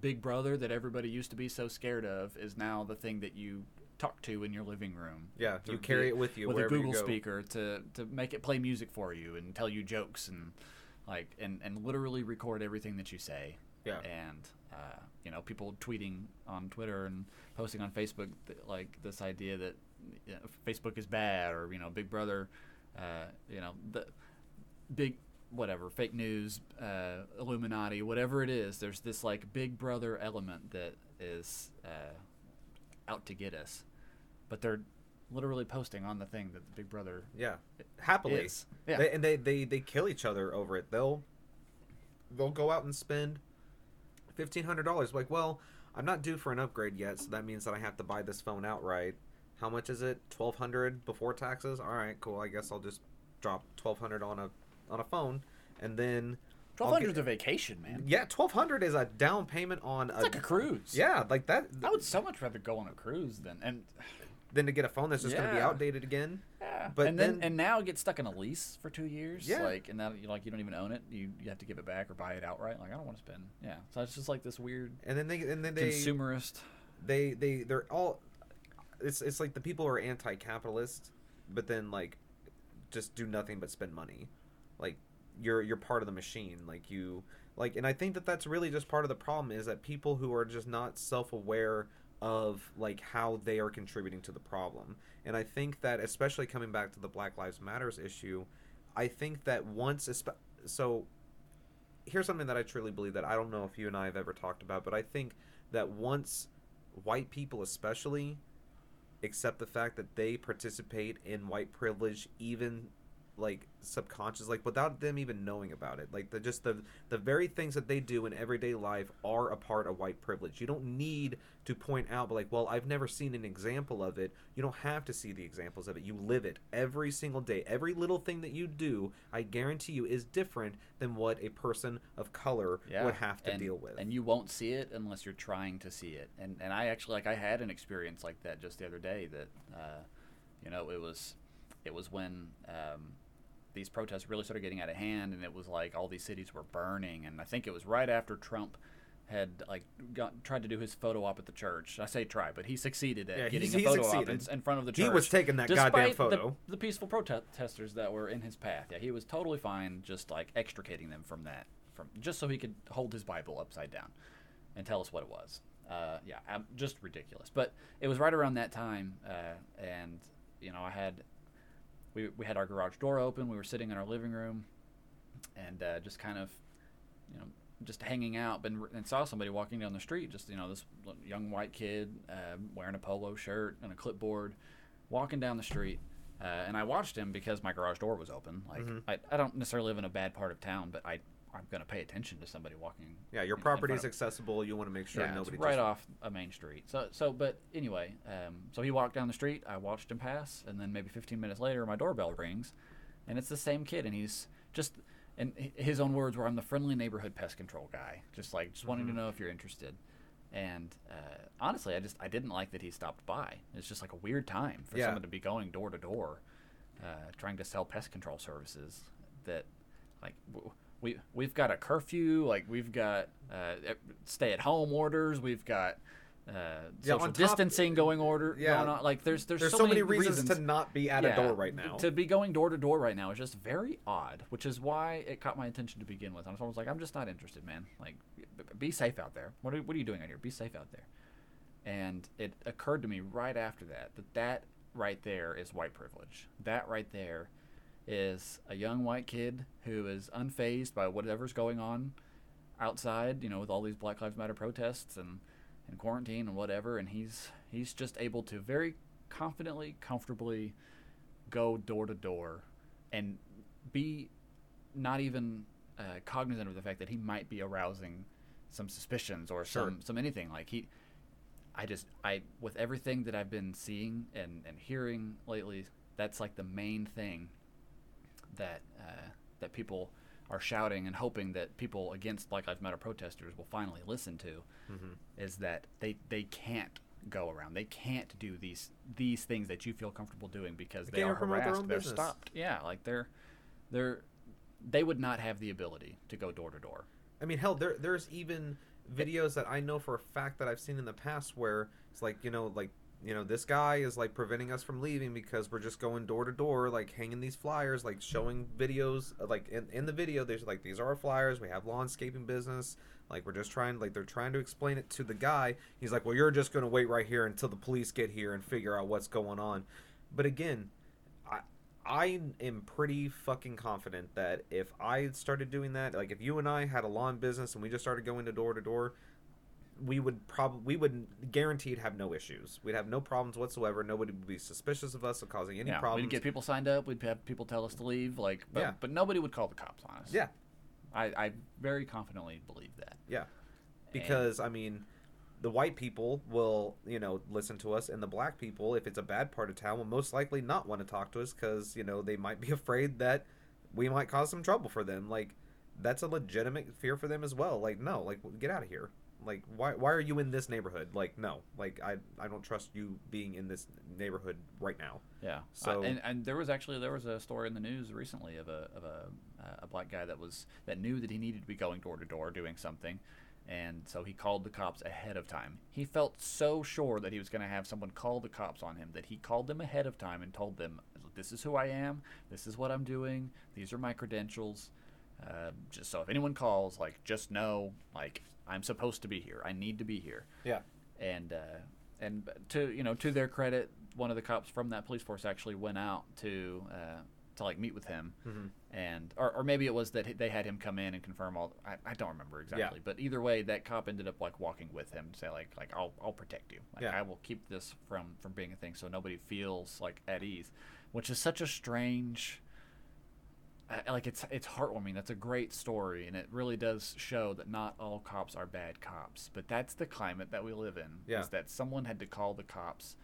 [0.00, 3.34] Big Brother that everybody used to be so scared of is now the thing that
[3.36, 3.64] you
[3.98, 5.28] talk to in your living room.
[5.38, 6.98] Yeah, you carry it with you with a Google go.
[6.98, 10.52] speaker to to make it play music for you and tell you jokes and
[11.06, 13.56] like and and literally record everything that you say.
[13.84, 14.00] Yeah.
[14.00, 14.76] And uh,
[15.24, 17.24] you know, people tweeting on Twitter and
[17.56, 19.74] posting on Facebook th- like this idea that
[20.26, 22.48] you know, Facebook is bad or you know, Big Brother,
[22.98, 24.06] uh, you know, the
[24.94, 25.16] big
[25.50, 28.78] whatever fake news, uh, Illuminati, whatever it is.
[28.78, 32.14] There's this like Big Brother element that is uh,
[33.08, 33.84] out to get us,
[34.48, 34.80] but they're
[35.32, 37.54] literally posting on the thing that the Big Brother Yeah,
[38.00, 38.42] happily.
[38.42, 38.66] is.
[38.86, 38.96] Yeah.
[38.98, 40.86] They, and they, they they kill each other over it.
[40.90, 41.22] They'll
[42.36, 43.38] they'll go out and spend
[44.34, 45.14] fifteen hundred dollars.
[45.14, 45.60] Like, well,
[45.96, 48.22] I'm not due for an upgrade yet, so that means that I have to buy
[48.22, 49.14] this phone outright.
[49.60, 50.18] How much is it?
[50.30, 51.80] Twelve hundred before taxes.
[51.80, 52.40] All right, cool.
[52.40, 53.00] I guess I'll just
[53.40, 54.50] drop twelve hundred on a
[54.90, 55.42] on a phone,
[55.80, 56.36] and then
[56.76, 58.04] Twelve hundred's a vacation, man.
[58.06, 60.94] yeah, twelve hundred is a down payment on It's like a cruise.
[60.94, 61.66] Yeah, like that.
[61.84, 63.82] I would so much rather go on a cruise than and
[64.52, 66.42] Then to get a phone that's just going to be outdated again.
[66.60, 66.90] yeah.
[66.94, 69.48] But and then, then- and now get stuck in a lease for two years.
[69.48, 69.62] Yeah.
[69.62, 71.02] Like and now you like you don't even own it.
[71.10, 72.80] You you have to give it back or buy it outright.
[72.80, 73.42] Like I don't want to spend.
[73.64, 73.76] Yeah.
[73.94, 76.60] So it's just like this weird And then they and then they consumerist.
[77.06, 78.20] they they they're all
[79.00, 81.10] it's it's like the people are anti-capitalist
[81.48, 82.18] but then like
[82.90, 84.28] just do nothing but spend money
[84.78, 84.96] like
[85.40, 87.22] you're you're part of the machine like you
[87.56, 90.16] like and i think that that's really just part of the problem is that people
[90.16, 91.86] who are just not self-aware
[92.22, 94.96] of like how they are contributing to the problem.
[95.24, 98.44] And i think that especially coming back to the black lives matters issue
[98.96, 100.08] i think that once
[100.64, 101.04] so
[102.06, 104.16] here's something that i truly believe that i don't know if you and i have
[104.16, 105.32] ever talked about but i think
[105.72, 106.48] that once
[107.04, 108.38] white people especially
[109.22, 112.88] accept the fact that they participate in white privilege even
[113.40, 116.08] like subconscious like without them even knowing about it.
[116.12, 119.56] Like the just the the very things that they do in everyday life are a
[119.56, 120.60] part of white privilege.
[120.60, 124.18] You don't need to point out but like well i've never seen an example of
[124.18, 124.32] it.
[124.54, 126.04] You don't have to see the examples of it.
[126.04, 127.64] You live it every single day.
[127.66, 132.00] Every little thing that you do i guarantee you is different than what a person
[132.16, 133.98] of color would have to and, deal with.
[133.98, 136.30] And you won't see it unless you're trying to see it.
[136.38, 139.28] And and I actually like I had an experience like that just the other day
[139.32, 140.02] that uh,
[140.64, 141.34] you know it was
[141.84, 143.12] it was when um,
[143.72, 146.52] these protests really started getting out of hand and it was like all these cities
[146.52, 148.76] were burning and I think it was right after Trump
[149.30, 152.00] had like got, tried to do his photo op at the church.
[152.00, 154.80] I say try, but he succeeded at Yeah, getting a photo op in, in front
[154.80, 155.04] of the church.
[155.04, 156.56] He was taking that goddamn despite the- photo.
[156.68, 158.86] The, peaceful protesters that were in his path.
[158.90, 162.58] Yeah, he was totally fine, just like extricating them from that, from just so he
[162.58, 164.10] could hold his Bible upside down
[164.74, 165.60] and tell us what it was.
[165.88, 166.38] Uh, yeah,
[166.74, 167.50] just ridiculous.
[167.52, 170.18] But it was right around that time, uh, and
[170.60, 171.22] you know, I had
[172.14, 173.48] we we had our garage door open.
[173.48, 174.64] We were sitting in our living room,
[175.56, 176.50] and uh, just kind of,
[177.32, 177.46] you know,
[177.84, 180.30] just hanging out, and, and saw somebody walking down the street.
[180.30, 180.84] Just you know, this
[181.26, 184.54] young white kid uh, wearing a polo shirt and a clipboard,
[185.08, 186.00] walking down the street.
[186.42, 188.62] Uh, and I watched him because my garage door was open.
[188.68, 189.02] Like Mhm.
[189.06, 191.20] I, I don't necessarily live in a bad part of town, but I
[191.54, 193.16] I'm gonna pay attention to somebody walking.
[193.32, 195.80] yeah your property is accessible you want to make sure yeah, nobody it's right just
[195.80, 196.84] off a main street.
[196.88, 199.62] So, so, but anyway, um, so he walked down the street.
[199.66, 202.72] I watched him pass, and then maybe 15 minutes later, my doorbell rings,
[203.26, 204.94] and it's the same kid, and he's just,
[205.38, 208.86] and his own words were, "I'm the friendly neighborhood pest control guy," just like just
[208.86, 209.16] wanting to Mhm.
[209.16, 209.94] know if you're interested.
[210.52, 211.14] And uh,
[211.60, 213.56] honestly, I just I didn't like that he stopped by.
[213.76, 215.06] It's just like a weird time for Yeah.
[215.06, 216.40] someone to be going door to door,
[217.02, 219.04] uh, trying to sell pest control services.
[219.44, 219.64] That,
[220.22, 220.70] like, w-
[221.00, 222.46] we we've got a curfew.
[222.46, 223.74] Like we've got uh,
[224.24, 225.40] stay at home orders.
[225.40, 225.98] We've got
[226.48, 228.76] uh, Yeah, social top- distancing going order Yeah.
[228.78, 229.04] going on.
[229.04, 231.96] Like there's there's, there's so, many, reasons, to not be at a door right now
[231.98, 235.24] To be going door to door right now is just very odd, which is why
[235.26, 236.46] it caught my attention to begin with.
[236.46, 237.86] I was almost like, I'm just not interested, man.
[238.00, 238.16] Like,
[238.78, 239.52] be safe out there.
[239.62, 240.38] What are, what are you doing out here?
[240.38, 241.06] Be safe out there.
[241.86, 246.48] And it occurred to me right after that that that right there is white privilege.
[246.64, 247.48] That right there
[248.10, 252.12] is a young white kid who is unfazed by whatever's going on
[252.80, 255.38] outside, you know, with all these Black Lives Matter protests and,
[255.88, 258.94] and quarantine and whatever, and he's he's just able to very
[259.28, 260.74] confidently, comfortably
[261.50, 262.62] go door to door
[263.12, 263.38] and
[263.92, 264.28] be
[264.94, 265.64] not even
[265.98, 268.24] uh, cognizant of the fact that he might be arousing
[268.72, 269.84] some suspicions or Sure.
[269.84, 270.88] some some anything like he
[271.76, 275.86] I just I with everything that I've been seeing and, and hearing lately,
[276.16, 277.48] that's like the main thing
[278.56, 279.28] that uh,
[279.60, 280.10] that people
[280.50, 284.62] are shouting and hoping that people against Black Lives Matter protesters will finally listen to
[284.90, 285.12] Mm-hmm.
[285.38, 286.98] is that they they can't
[287.28, 287.74] go around.
[287.74, 291.34] They can't do these these things that you feel comfortable doing because they, they are
[291.36, 291.86] harassed.
[291.86, 292.14] They're business.
[292.14, 292.50] stopped.
[292.54, 293.28] Yeah, like they're
[293.92, 294.22] they're
[294.88, 297.04] they would not have the ability to go door to door.
[297.40, 298.76] I mean, hell, there there's even
[299.14, 302.22] videos that I know for a fact that I've seen in the past where it's
[302.22, 302.90] like you know like
[303.22, 306.44] you know this guy is like preventing us from leaving because we're just going door
[306.44, 310.66] to door like hanging these flyers like showing videos like in, in the video there's
[310.66, 312.96] like these are our flyers we have landscaping business
[313.30, 315.76] like we're just trying like they're trying to explain it to the guy.
[315.98, 318.52] He's like well you're just going to wait right here until the police get here
[318.52, 319.84] and figure out what's going on.
[320.34, 320.90] But again
[321.50, 321.60] I
[322.04, 326.68] I am pretty fucking confident that if I started doing that, like if you and
[326.68, 329.14] I had a lawn business and we just started going to door to door,
[330.04, 332.80] we would probably we would guaranteed have no issues.
[332.82, 334.02] We'd have no problems whatsoever.
[334.02, 336.22] Nobody would be suspicious of us of causing any yeah, problems.
[336.24, 337.06] we'd get people signed up.
[337.06, 338.38] We'd have people tell us to leave.
[338.38, 338.92] Like, but, Yeah.
[339.00, 340.32] but nobody would call the cops on us.
[340.32, 340.48] yeah,
[341.14, 343.16] I, I very confidently believe that.
[343.28, 343.44] yeah.
[344.12, 345.04] Because I mean,
[345.60, 349.18] the white people will you know listen to us, and the black people, if it's
[349.18, 351.94] a bad part of town, will most likely not want to talk to us because
[351.96, 353.44] you know they might be afraid that
[353.94, 355.28] we might cause some trouble for them.
[355.28, 355.50] Like
[356.02, 357.78] that's a legitimate fear for them as well.
[357.78, 359.10] Like no, like get out of here.
[359.44, 361.08] Like why why are you in this neighborhood?
[361.14, 363.86] Like no, like I I don't trust you being in this
[364.18, 365.20] neighborhood right now.
[365.42, 365.60] Yeah.
[365.72, 368.56] So- Uh, and and there was actually there was a story in the news recently
[368.56, 369.26] of a of a
[369.62, 372.16] uh, a black guy that was that knew that he needed to be going door
[372.18, 373.18] to door doing something,
[373.68, 375.78] and so he called the cops ahead of time.
[375.90, 378.96] He felt so sure that he was going to have someone call the cops on
[378.96, 381.00] him that he called them ahead of time and told them,
[381.34, 382.22] "This is who I am.
[382.50, 383.50] This is what I'm doing.
[383.74, 384.90] These are my credentials."
[385.46, 389.60] Uh, just so if anyone calls, like just know, like I'm supposed to be here.
[389.64, 390.80] I need to be here Yeah.
[391.18, 391.78] and uh,
[392.20, 395.44] and to you know to their credit, one of the cops from that police force
[395.44, 397.20] actually went out to uh,
[397.56, 398.66] to like meet with him, Mm-hmm.
[398.96, 401.74] and or, or maybe it was that they had him come in and confirm all.
[401.84, 403.02] I, I don't remember exactly, yeah.
[403.04, 405.90] but either way, that cop ended up like walking with him to say like like
[405.94, 406.80] I'll I'll protect you.
[406.94, 407.18] Like Yeah.
[407.18, 410.70] I will keep this from from being a thing, so nobody feels like at ease,
[411.12, 412.62] which is such a strange.
[414.08, 415.14] Like it's it's heartwarming.
[415.14, 419.00] That's a great story, and it really does show that not all cops are bad
[419.00, 419.50] cops.
[419.52, 421.10] But that's the climate that we live in.
[421.26, 421.40] Yeah.
[421.40, 423.16] Is that someone had to call the cops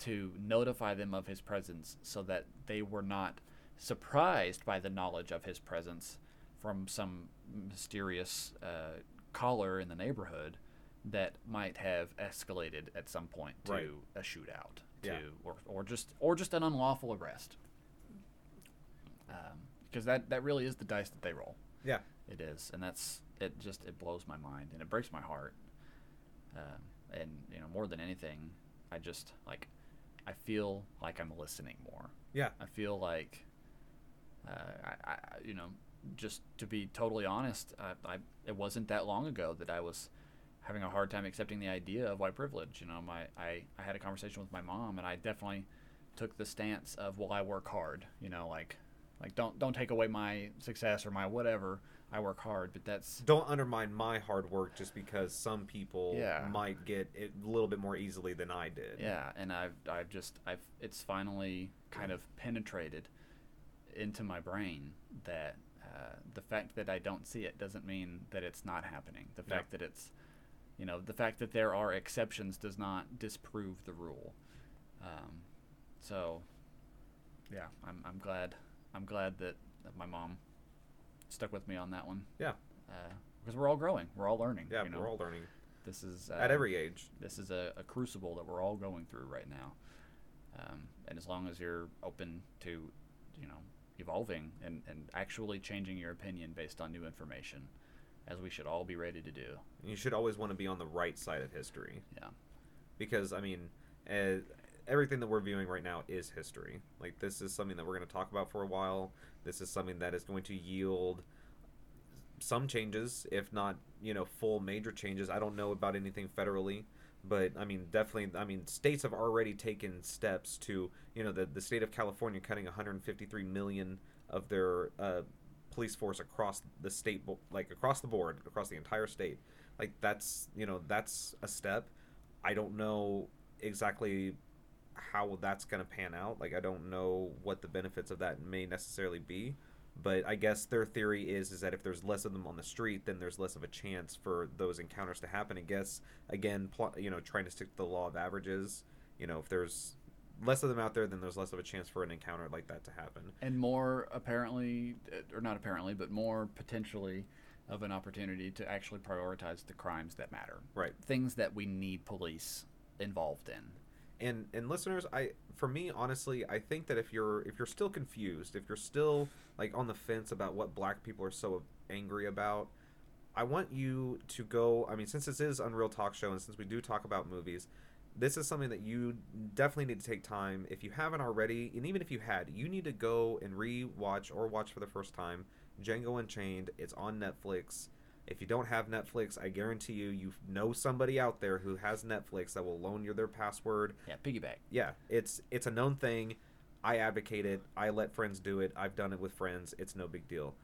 [0.00, 3.40] to notify them of his presence, so that they were not
[3.76, 6.18] surprised by the knowledge of his presence
[6.60, 7.28] from some
[7.68, 8.98] mysterious uh,
[9.32, 10.56] caller in the neighborhood
[11.04, 13.88] that might have escalated at some point to Right.
[14.16, 15.18] a shootout, to Yeah.
[15.44, 17.56] or or just or just an unlawful arrest
[19.90, 21.56] because that that really is the dice that they roll.
[21.84, 21.98] Yeah.
[22.28, 23.58] It is, and that's it.
[23.58, 25.54] Just it blows my mind and it breaks my heart.
[26.56, 28.50] Um, and you know, more than anything,
[28.92, 29.68] I just like
[30.26, 32.10] I feel like I'm listening more.
[32.32, 32.50] Yeah.
[32.60, 33.44] I feel like,
[34.46, 34.52] uh,
[34.84, 35.70] I, I, you know,
[36.16, 38.16] just to be totally honest, I, I,
[38.46, 40.08] it wasn't that long ago that I was
[40.60, 42.80] having a hard time accepting the idea of white privilege.
[42.80, 45.66] You know, my I, I had a conversation with my mom, and I definitely
[46.16, 48.06] took the stance of, well, I work hard.
[48.20, 48.76] You know, like
[49.20, 51.80] like don't don't take away my success or my whatever.
[52.12, 56.48] I work hard, but that's Don't undermine my hard work just because some people Yeah.
[56.50, 58.98] might get it a little bit more easily than I did.
[58.98, 63.08] Yeah, and I've I've just I've it's finally kind of penetrated
[63.94, 64.92] into my brain
[65.24, 69.28] that uh, the fact that I don't see it doesn't mean that it's not happening.
[69.36, 70.10] The fact that it's
[70.78, 74.34] you know the fact that there are exceptions does not disprove the rule.
[75.00, 75.42] Um,
[76.00, 76.42] so
[77.52, 78.56] yeah, I'm I'm glad
[78.94, 80.36] I'm glad that, that my mom
[81.28, 82.22] stuck with me on that one.
[82.38, 82.52] Yeah.
[82.88, 84.66] Uh, because we're all growing, we're all learning.
[84.70, 84.98] Yeah, you know?
[84.98, 85.42] we're all learning
[85.86, 87.08] This is uh, at every age.
[87.20, 89.72] this is a, a crucible that we're all going through right now.
[90.58, 92.90] Um, and as long as you're open to,
[93.40, 93.54] you know,
[93.98, 97.62] evolving and, and actually changing your opinion based on new information,
[98.28, 99.56] as we should all be ready to do.
[99.84, 102.28] You should always want to be on the right side of history Yeah.
[102.98, 103.70] because I mean,
[104.08, 104.42] uh,
[104.90, 106.80] everything that we're viewing right now is history.
[107.00, 109.12] Like this is something that we're going to talk about for a while.
[109.44, 111.22] This is something that is going to yield
[112.40, 115.30] some changes, if not you know full major changes.
[115.30, 116.84] I don't know about anything federally,
[117.24, 118.38] but I mean definitely.
[118.38, 122.40] I mean states have already taken steps to you know the the state of California
[122.40, 125.22] cutting 153 million of their uh,
[125.70, 129.38] police force across the state, like across the board, across the entire state.
[129.78, 131.88] Like that's you know that's a step.
[132.42, 133.28] I don't know
[133.60, 134.32] exactly
[134.94, 136.40] how that's going to pan out.
[136.40, 139.56] Like I don't know what the benefits of that may necessarily be,
[140.02, 142.62] but I guess their theory is is that if there's less of them on the
[142.62, 145.58] street, then there's less of a chance for those encounters to happen.
[145.58, 148.84] I guess again, pl- you know, trying to stick to the law of averages.
[149.18, 149.96] You know, if there's
[150.44, 152.66] less of them out there, then there's less of a chance for an encounter like
[152.68, 153.22] that to happen.
[153.42, 157.26] and more apparently, uh, or not apparently, but more potentially
[157.68, 160.60] of an opportunity to actually prioritize the crimes that matter.
[160.74, 160.92] Right.
[161.04, 162.64] Things that we need police
[162.98, 163.62] involved in.
[164.20, 167.88] And and listeners i for me honestly i think that if you're if you're still
[167.88, 172.26] confused if you're still like on the fence about what black people are so angry
[172.26, 172.68] about
[173.34, 176.58] i want you to go i mean since this is Unreel talk show and since
[176.58, 177.68] we do talk about movies
[178.16, 179.16] this is something that you
[179.54, 180.66] definitely need to take time.
[180.68, 184.30] If you haven't already and even if you had you need to go and re-watch
[184.30, 185.46] or watch for the first time
[185.82, 186.70] django unchained.
[186.78, 187.88] It's on netflix
[188.30, 192.04] if you don't have Netflix, I guarantee you, you know somebody out there who has
[192.04, 193.94] Netflix that will loan you their password.
[194.08, 194.56] Yeah, piggyback.
[194.70, 196.36] Yeah, it's it's a known thing.
[196.82, 197.60] I advocate it.
[197.76, 198.72] I let friends do it.
[198.74, 199.74] I've done it with friends.
[199.78, 200.54] It's no big deal.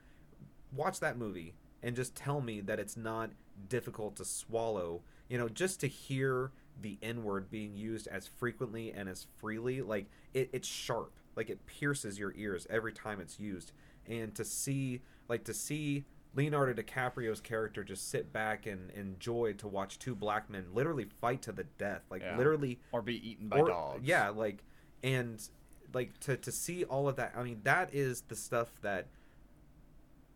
[0.75, 3.31] Watch that movie and just tell me that it's not
[3.69, 5.03] difficult to swallow.
[5.29, 9.83] You know, just to hear the N word being used as frequently and as freely,
[9.83, 11.13] like it, it's sharp.
[11.35, 13.73] Like it pierces your ears every time it's used.
[14.07, 16.05] And to see like to see
[16.37, 21.43] Leonardo DiCaprio's character just sit back and enjoy to watch two black men literally fight
[21.43, 22.03] to the death.
[22.11, 22.37] Like Yeah.
[22.37, 24.05] literally Or be eaten by or- dogs.
[24.07, 24.63] Yeah, like
[25.03, 25.41] and
[25.95, 27.33] like to to see all of that.
[27.35, 29.07] I mean, that is the stuff that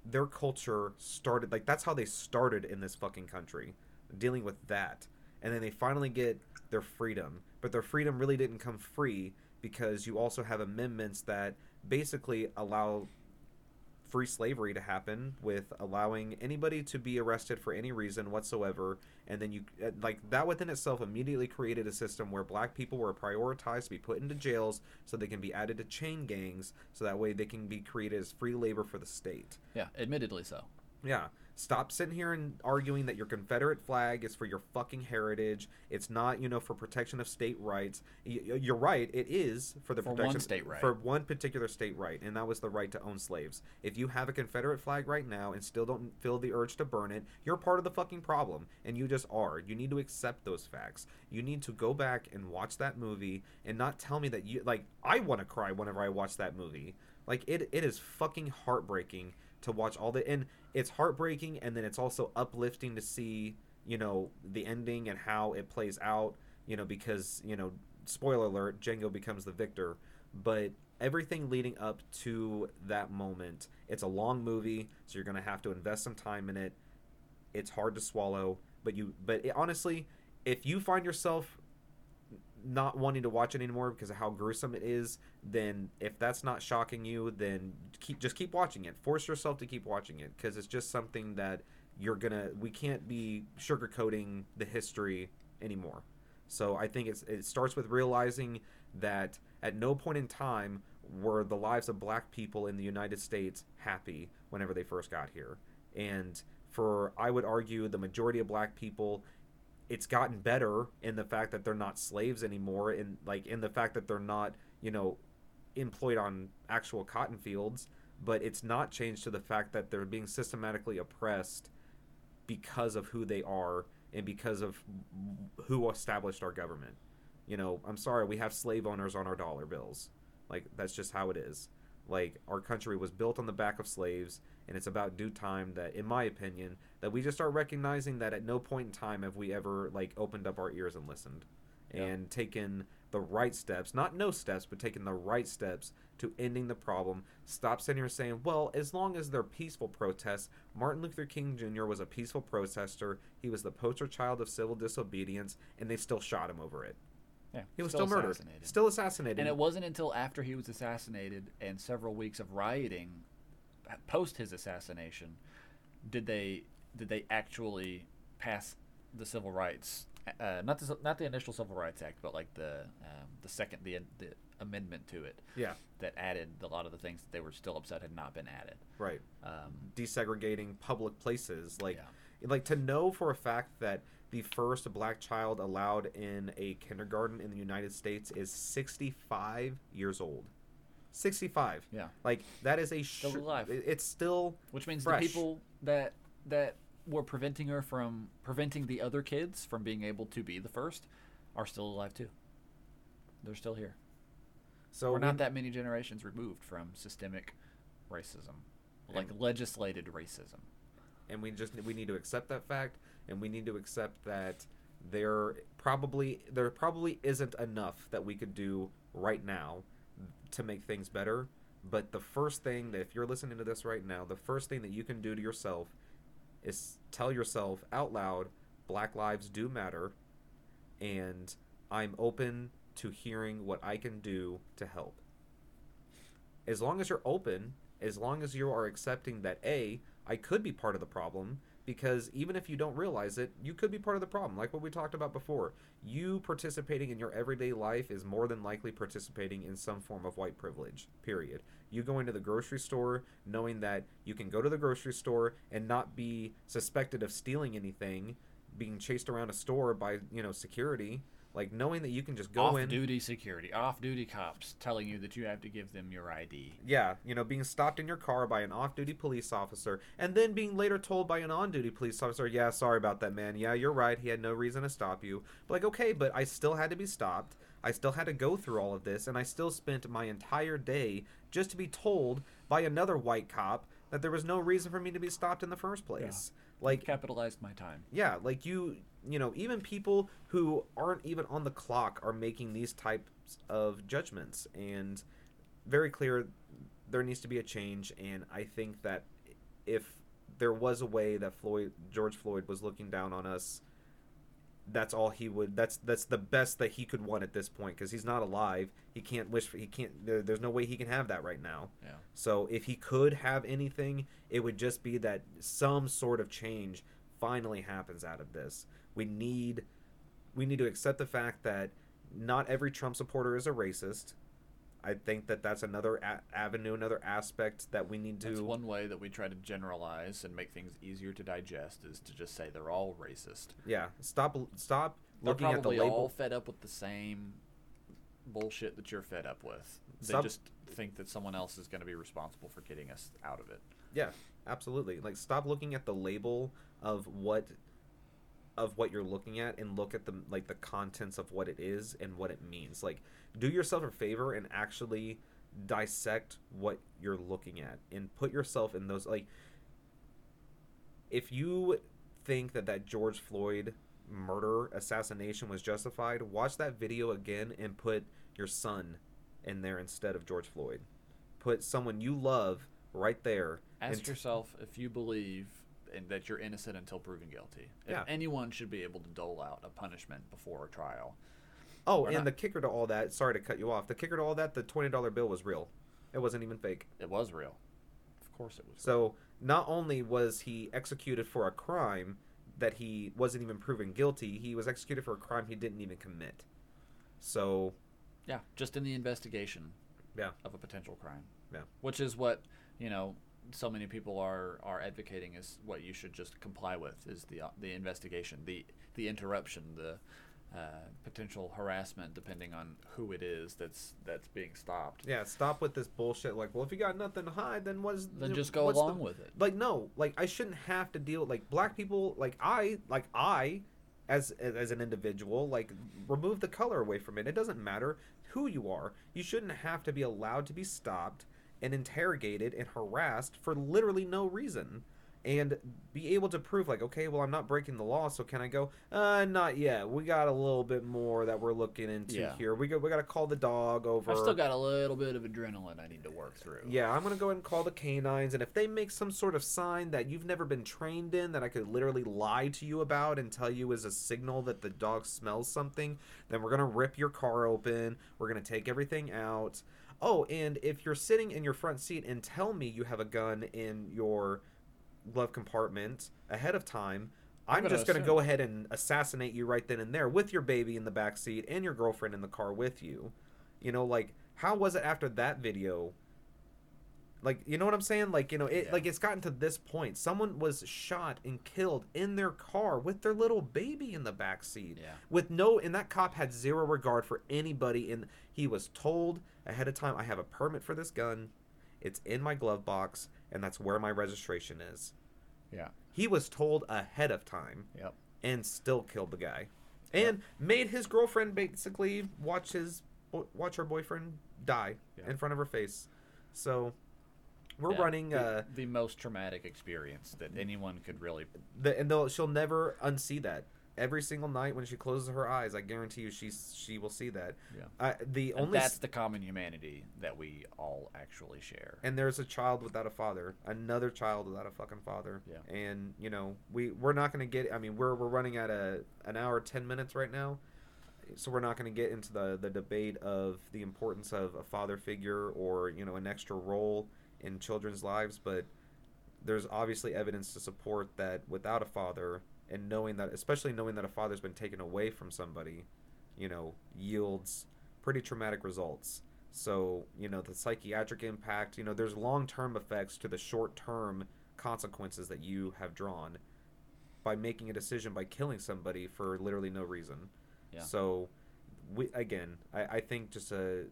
[0.05, 1.53] their culture started.
[1.53, 3.75] Like that's how they started in this fucking country,
[4.17, 5.07] dealing with that.
[5.43, 6.41] And then they finally get
[6.71, 11.55] their freedom, but their freedom really didn't come free because you also have amendments that
[11.87, 13.09] basically allow
[14.11, 18.99] free slavery to happen with allowing anybody to be arrested for any reason whatsoever
[19.29, 22.99] and then you uh, like that within itself immediately created a system where black people
[22.99, 26.73] were prioritized to be put into jails so they can be added to chain gangs
[26.93, 30.43] so that way they can be created as free labor for the state Yeah, admittedly
[30.45, 30.65] so.
[31.05, 31.29] yeah.
[31.55, 35.69] Stop sitting here and arguing that your Confederate flag is for your fucking heritage.
[35.91, 38.03] It's not, you know, for protection of state rights.
[38.25, 39.11] Y- You're right.
[39.13, 40.81] It is for the For one state right.
[40.81, 43.61] for one particular state right, and that was the right to own slaves.
[43.83, 46.85] If you have a Confederate flag right now and still don't feel the urge to
[46.87, 49.59] burn it, you're part of the fucking problem, and you just are.
[49.59, 51.07] You need to accept those facts.
[51.31, 54.63] You need to go back and watch that movie and not tell me that you
[54.65, 54.85] like.
[55.05, 56.95] I want to cry whenever I watch that movie.
[57.27, 61.85] Like it, it is fucking heartbreaking to watch all the and it's heartbreaking and then
[61.85, 63.57] it's also uplifting to see
[63.87, 66.35] you know the ending and how it plays out
[66.67, 67.73] you know because you know
[68.05, 69.97] spoiler alert Django becomes the victor.
[70.33, 75.63] But everything leading up to that moment it's a long movie so you're gonna have
[75.63, 76.73] to invest some time in it.
[77.55, 80.07] It's hard to swallow but you but it, honestly
[80.45, 81.60] if you find yourself
[82.65, 86.45] not wanting to watch it anymore because of how gruesome it is, then if that's
[86.45, 88.97] not shocking you, then keep just keep watching it.
[89.01, 91.63] Force yourself to keep watching it because it's just something that
[91.99, 92.51] you're gonna.
[92.59, 95.31] We can't be sugarcoating the history
[95.63, 96.03] anymore.
[96.49, 98.61] So I think it's it starts with realizing
[98.99, 100.83] that at no point in time
[101.21, 105.29] were the lives of black people in the United States happy whenever they first got
[105.33, 105.59] here.
[105.97, 106.41] And
[106.71, 109.25] for I would argue the majority of black people
[109.91, 113.69] it's gotten better in the fact that they're not slaves anymore in like in the
[113.69, 115.19] fact that they're not you know
[115.77, 117.89] employed on actual cotton fields
[118.25, 121.71] but it's not changed to the fact that they're being systematically oppressed
[122.47, 124.83] because of who they are and because of
[125.65, 126.95] who established our government.
[127.47, 130.09] You know i'm sorry we have slave owners on our dollar bills.
[130.49, 131.69] Like that's just how it is
[132.11, 135.73] like our country was built on the back of slaves and it's about due time
[135.75, 139.23] that in my opinion that we just start recognizing that at no point in time
[139.23, 141.45] have we ever like opened up our ears and listened.
[141.93, 142.03] Yeah.
[142.05, 146.69] and taken the right steps not no steps but taken the right steps to ending
[146.69, 147.25] the problem.
[147.45, 151.85] Stop sitting here saying well as long as they're peaceful protests martin luther king jr
[151.85, 153.19] was a peaceful protester.
[153.43, 156.97] He was the poster child of civil disobedience and they still shot him over it
[157.55, 158.31] Yeah, he was still, murdered.
[158.31, 158.67] assassinated.
[158.67, 159.39] still assassinated.
[159.41, 163.11] And it wasn't until after he was assassinated and several weeks of rioting
[164.07, 165.35] post his assassination
[166.09, 166.63] did they
[166.97, 168.05] did they actually
[168.39, 168.77] pass
[169.15, 170.07] the civil rights
[170.39, 173.81] uh, not the not the initial civil rights act but like the um, the second
[173.83, 174.29] the the
[174.61, 175.73] amendment to it yeah.
[176.01, 178.47] that added a lot of the things that they were still upset had not been
[178.47, 178.77] added.
[178.99, 179.21] Right.
[179.43, 182.49] Um, desegregating public places like Yeah.
[182.49, 187.41] like to know for a fact that the first black child allowed in a kindergarten
[187.41, 190.45] in the United States is 65 years old.
[191.13, 192.07] 65 yeah.
[192.23, 193.69] Like that is a Still alive.
[193.69, 195.21] it's still which means fresh.
[195.21, 196.13] the people that
[196.47, 196.77] that
[197.07, 201.07] were preventing her from preventing the other kids from being able to be the first
[201.57, 202.29] are still alive too.
[203.43, 203.97] They're still here.
[204.93, 207.55] So we're not that many generations removed from systemic
[208.11, 208.55] racism
[209.15, 210.61] like legislated racism.
[211.29, 212.97] And we just we need to accept that fact
[213.29, 214.65] and we need to accept that
[215.11, 219.79] there probably there probably isn't enough that we could do right now
[220.51, 221.49] to make things better.
[221.89, 224.83] But the first thing that if you're listening to this right now, the first thing
[224.83, 225.89] that you can do to yourself
[226.63, 228.49] is tell yourself out loud,
[228.87, 230.13] Black lives do matter,
[231.01, 231.55] and
[231.91, 235.21] I'm open to hearing what I can do to help.
[236.67, 237.73] As long as you're open,
[238.03, 241.61] as long as you are accepting that A, I could be part of the problem,
[241.91, 244.57] because even if you don't realize it, you could be part of the problem.
[244.57, 245.73] Like what we talked about before.
[246.05, 250.37] You participating in your everyday life is more than likely participating in some form of
[250.37, 251.63] white privilege, period.
[251.91, 255.55] You going to the grocery store knowing that you can go to the grocery store
[255.73, 258.37] and not be suspected of stealing anything,
[258.79, 262.53] being chased around a store by, you know, security, like knowing that you can just
[262.53, 265.69] go in off in duty security, off duty cops telling you that you have to
[265.69, 266.75] give them your ID.
[266.87, 270.53] Yeah, you know, being stopped in your car by an off-duty police officer, and then
[270.53, 273.57] being later told by an on-duty police officer, "Yeah, sorry about that, man.
[273.57, 274.19] Yeah, you're right.
[274.19, 276.97] He had no reason to stop you." But like, okay, but I still had to
[276.97, 277.57] be stopped.
[277.83, 280.79] I still had to go through all of this, and I still spent my entire
[280.79, 285.01] day just to be told by another white cop that there was no reason for
[285.01, 286.53] me to be stopped in the first place.
[286.81, 288.05] Like, Capitalized my time.
[288.13, 288.97] yeah, like you,
[289.29, 294.07] you know, even people who aren't even on the clock are making these types of
[294.07, 295.23] judgments, and
[295.87, 296.47] very clear
[297.11, 298.13] there needs to be a change.
[298.23, 299.25] And I think that
[299.87, 300.13] if
[300.59, 303.83] there was a way that Floyd, George Floyd, was looking down on us,
[304.93, 305.77] that's all he would.
[305.77, 308.93] That's that's the best that he could want at this point because he's not alive.
[309.15, 309.79] He can't wish for.
[309.79, 310.25] He can't.
[310.25, 311.89] There, there's no way he can have that right now.
[312.03, 312.13] Yeah.
[312.35, 317.05] So if he could have anything, it would just be that some sort of change
[317.39, 318.87] finally happens out of this.
[319.15, 319.85] We need
[320.55, 321.91] we need to accept the fact that
[322.35, 324.35] not every Trump supporter is a racist.
[325.03, 328.49] I think that that's another a- avenue, another aspect that we need to.
[328.49, 332.21] That's one way that we try to generalize and make things easier to digest is
[332.21, 333.69] to just say they're all racist.
[333.87, 335.91] yeah, stop stop They're looking at the label.
[336.03, 337.55] They're probably all fed up with the same
[338.47, 340.01] bullshit that you're fed up with.
[340.23, 340.61] They Some- just
[340.91, 343.81] think that someone else is going to be responsible for getting us out of it.
[344.13, 344.31] Yeah,
[344.67, 345.21] absolutely.
[345.21, 346.73] Like stop looking at the label
[347.03, 347.67] of what
[348.81, 351.79] of what you're looking at and look at the like the contents of what it
[351.79, 353.03] is and what it means.
[353.03, 353.21] Like
[353.59, 355.39] do yourself a favor and actually
[355.87, 359.47] dissect what you're looking at and put yourself in those like
[361.31, 362.01] if you
[362.45, 363.95] think that that George Floyd
[364.29, 368.25] murder assassination was justified, watch that video again and put
[368.57, 369.17] your son
[369.65, 371.01] in there instead of George Floyd.
[371.59, 373.81] Put someone you love right there.
[374.01, 375.67] Ask and- yourself if you believe
[376.15, 377.89] and that you're innocent until proven guilty.
[378.07, 378.25] If Yeah.
[378.29, 381.37] anyone should be able to dole out a punishment before a trial.
[382.07, 382.45] Oh, and not?
[382.45, 384.07] the kicker to all that, sorry to cut you off.
[384.09, 385.89] The kicker to all that, the $20 bill was real.
[386.33, 387.07] It wasn't even fake.
[387.19, 387.77] It was real.
[388.41, 388.95] Of course it was.
[389.07, 389.33] real.
[389.33, 392.39] So, not only was he executed for a crime
[392.79, 396.17] that he wasn't even proven guilty, he was executed for a crime he didn't even
[396.17, 396.63] commit.
[397.41, 397.93] So,
[398.47, 399.93] yeah, just in the investigation
[400.37, 400.51] yeah.
[400.65, 401.45] of a potential crime.
[401.73, 401.81] Yeah.
[402.01, 402.63] Which is what,
[402.99, 403.37] you know,
[403.73, 407.63] so many people are are advocating is what you should just comply with is the
[407.63, 408.85] uh, the investigation, the
[409.15, 410.19] the interruption, the
[410.77, 410.83] uh,
[411.25, 415.25] potential harassment depending on who it is that's that's being stopped.
[415.27, 416.57] Yeah, stop with this bullshit.
[416.57, 419.05] Like, well, if you got nothing to hide, then what's Then just go what's the-
[419.05, 419.51] along with it.
[419.59, 421.45] Like, no, like I shouldn't have to deal.
[421.45, 423.83] Like, black people, like I, like I,
[424.29, 425.91] as as an individual, like
[426.29, 427.49] remove the color away from it.
[427.49, 428.19] It doesn't matter
[428.51, 429.13] who you are.
[429.35, 431.47] You shouldn't have to be allowed to be stopped
[431.83, 435.03] and interrogated and harassed for literally no reason.
[435.43, 435.79] And
[436.13, 438.69] be able to prove, like, okay, well, I'm not breaking the law, so can I
[438.69, 438.91] go?
[439.11, 440.07] Uh, not yet.
[440.07, 442.55] We got a little bit more that we're looking into Yeah.
[442.59, 442.75] here.
[442.75, 444.33] We got we got to call the dog over.
[444.33, 446.81] I've still got a little bit of adrenaline I need to work through.
[446.87, 449.55] Yeah, I'm gonna go ahead and call the canines, and if they make some sort
[449.55, 453.01] of sign that you've never been trained in, that I could literally lie to you
[453.01, 456.19] about and tell you is a signal that the dog smells something,
[456.51, 458.19] then we're gonna rip your car open.
[458.39, 459.81] We're gonna take everything out.
[460.23, 463.25] Oh, and if you're sitting in your front seat and tell me you have a
[463.25, 464.61] gun in your
[465.33, 467.31] glove compartment ahead of time,
[467.67, 470.63] I'm gonna just gonna go ahead and assassinate you right then and there with your
[470.63, 473.33] baby in the back seat and your girlfriend in the car with you.
[473.81, 476.13] You know, like how was it after that video?
[477.43, 478.31] Like, you know what I'm saying?
[478.33, 478.93] Like, you know, it Yeah.
[478.93, 480.19] like it's gotten to this point.
[480.19, 484.63] Someone was shot and killed in their car with their little baby in the back
[484.63, 484.99] seat.
[485.01, 485.15] Yeah.
[485.31, 489.89] With no and that cop had zero regard for anybody and he was told ahead
[489.89, 491.51] of time, I have a permit for this gun.
[492.03, 495.15] It's in my glove box and that's where my registration is.
[495.73, 495.89] Yeah.
[496.13, 498.15] He was told ahead of time Yep.
[498.43, 499.69] and still killed the guy,
[500.13, 503.03] and made his girlfriend basically watch his
[503.55, 505.31] watch her boyfriend die Yeah.
[505.31, 506.09] in front of her face.
[506.53, 506.93] So
[507.81, 511.45] we're Yeah, running, the, uh, the most traumatic experience that anyone could really
[511.81, 513.65] the, and they'll, she'll never unsee that.
[513.99, 517.29] every single night when she closes her eyes, I guarantee you she's she will see
[517.31, 517.55] that.
[517.77, 517.85] Yeah.
[517.99, 521.99] I, the And only that's s- the common humanity that we all actually share.
[522.03, 525.43] and there's a child without a father, another child without a fucking father.
[525.47, 525.75] Yeah.
[525.75, 528.71] And you know, we we're not going to get I mean, we're we're running at
[528.71, 530.59] a an hour 10 minutes right now.
[531.37, 534.63] So we're not going to get into the the debate of the importance of a
[534.65, 537.07] father figure or, you know, an extra role
[537.43, 538.65] in children's lives, but
[539.45, 544.05] there's obviously evidence to support that without a father and knowing that especially knowing that
[544.05, 545.85] a father's been taken away from somebody,
[546.37, 547.67] you know, yields
[548.03, 549.23] pretty traumatic results.
[549.53, 553.75] So, you know, the psychiatric impact, you know, there's long term effects to the short
[553.75, 554.25] term
[554.57, 556.39] consequences that you have drawn
[557.25, 560.29] by making a decision by killing somebody for literally no reason.
[560.73, 560.83] Yeah.
[560.83, 561.29] So,
[561.95, 563.87] we again, I, I think just a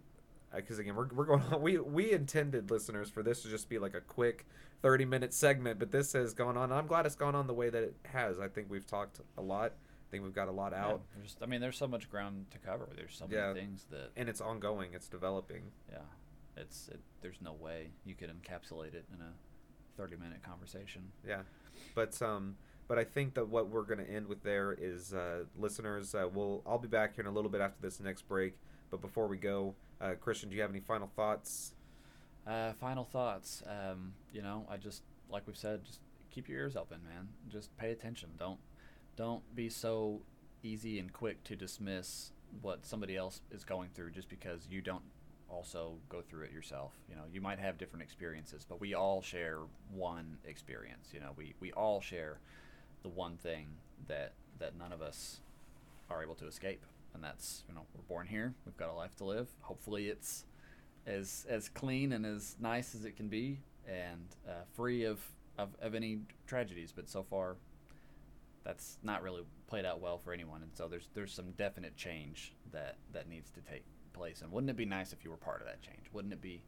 [0.54, 3.78] because again we're, we're going on we we intended listeners for this to just be
[3.78, 4.46] like a quick
[4.82, 7.68] 30 minute segment but this has gone on i'm glad it's gone on the way
[7.70, 10.72] that it has i think we've talked a lot i think we've got a lot
[10.72, 11.02] Yeah, out
[11.42, 12.88] I mean, there's so much ground to cover.
[12.96, 13.52] There's so many Yeah.
[13.52, 15.98] things that and it's ongoing it's developing yeah,
[16.56, 19.32] it's it, there's no way you could encapsulate it in a
[19.98, 21.02] 30 minute conversation.
[21.26, 21.42] Yeah,
[21.94, 22.56] but um,
[22.86, 26.14] but I think that what we're going to end with there is uh, listeners.
[26.14, 28.54] Uh, we'll I'll be back here in a little bit after this next break.
[28.90, 31.72] But before we go, uh, Christian, do you have any final thoughts?
[32.46, 33.62] Uh, final thoughts.
[33.66, 36.00] Um, you know, I just like we've said, just
[36.30, 37.28] keep your ears open, man.
[37.48, 38.30] Just pay attention.
[38.38, 38.58] Don't
[39.16, 40.20] don't be so
[40.62, 45.02] easy and quick to dismiss what somebody else is going through just because you don't
[45.50, 46.92] also go through it yourself.
[47.08, 49.58] You know, you might have different experiences, but we all share
[49.92, 51.08] one experience.
[51.12, 52.38] You know, we, we all share
[53.02, 53.66] the one thing
[54.06, 55.40] that that none of us
[56.10, 56.84] are able to escape.
[57.18, 59.48] And that's, you know, we're born here, we've got a life to live.
[59.62, 60.44] Hopefully it's
[61.04, 63.58] as as clean and as nice as it can be
[63.88, 65.20] and uh, free of,
[65.58, 66.92] of, of any tragedies.
[66.94, 67.56] But so far,
[68.62, 70.62] that's not really played out well for anyone.
[70.62, 73.82] And so there's there's some definite change that that needs to take
[74.12, 74.40] place.
[74.40, 76.04] And wouldn't it be nice if you were part of that change?
[76.12, 76.62] Wouldn't it be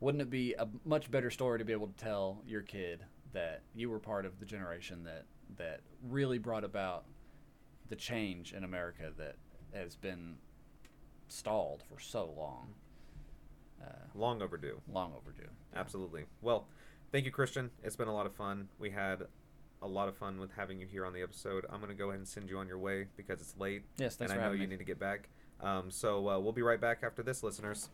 [0.00, 3.04] wouldn't it be a much better story to be able to tell your kid
[3.34, 5.26] that you were part of the generation that
[5.58, 7.04] that really brought about
[7.88, 9.36] the change in America that
[9.74, 10.36] has been
[11.28, 12.68] stalled for so long,
[13.82, 14.80] uh, Long overdue.
[14.92, 15.48] long overdue.
[15.74, 16.24] Absolutely.
[16.42, 16.66] Well,
[17.12, 17.70] thank you, Christian.
[17.84, 18.68] It's been a lot of fun.
[18.78, 19.22] We had
[19.82, 21.66] a lot of fun with having you here on the episode.
[21.70, 23.82] I'm going to go ahead and send you on your way because it's late.
[23.98, 24.66] Yes, thanks and for I know you me.
[24.66, 25.28] need to get back.
[25.60, 27.88] Um, so uh, we'll be right back after this, listeners.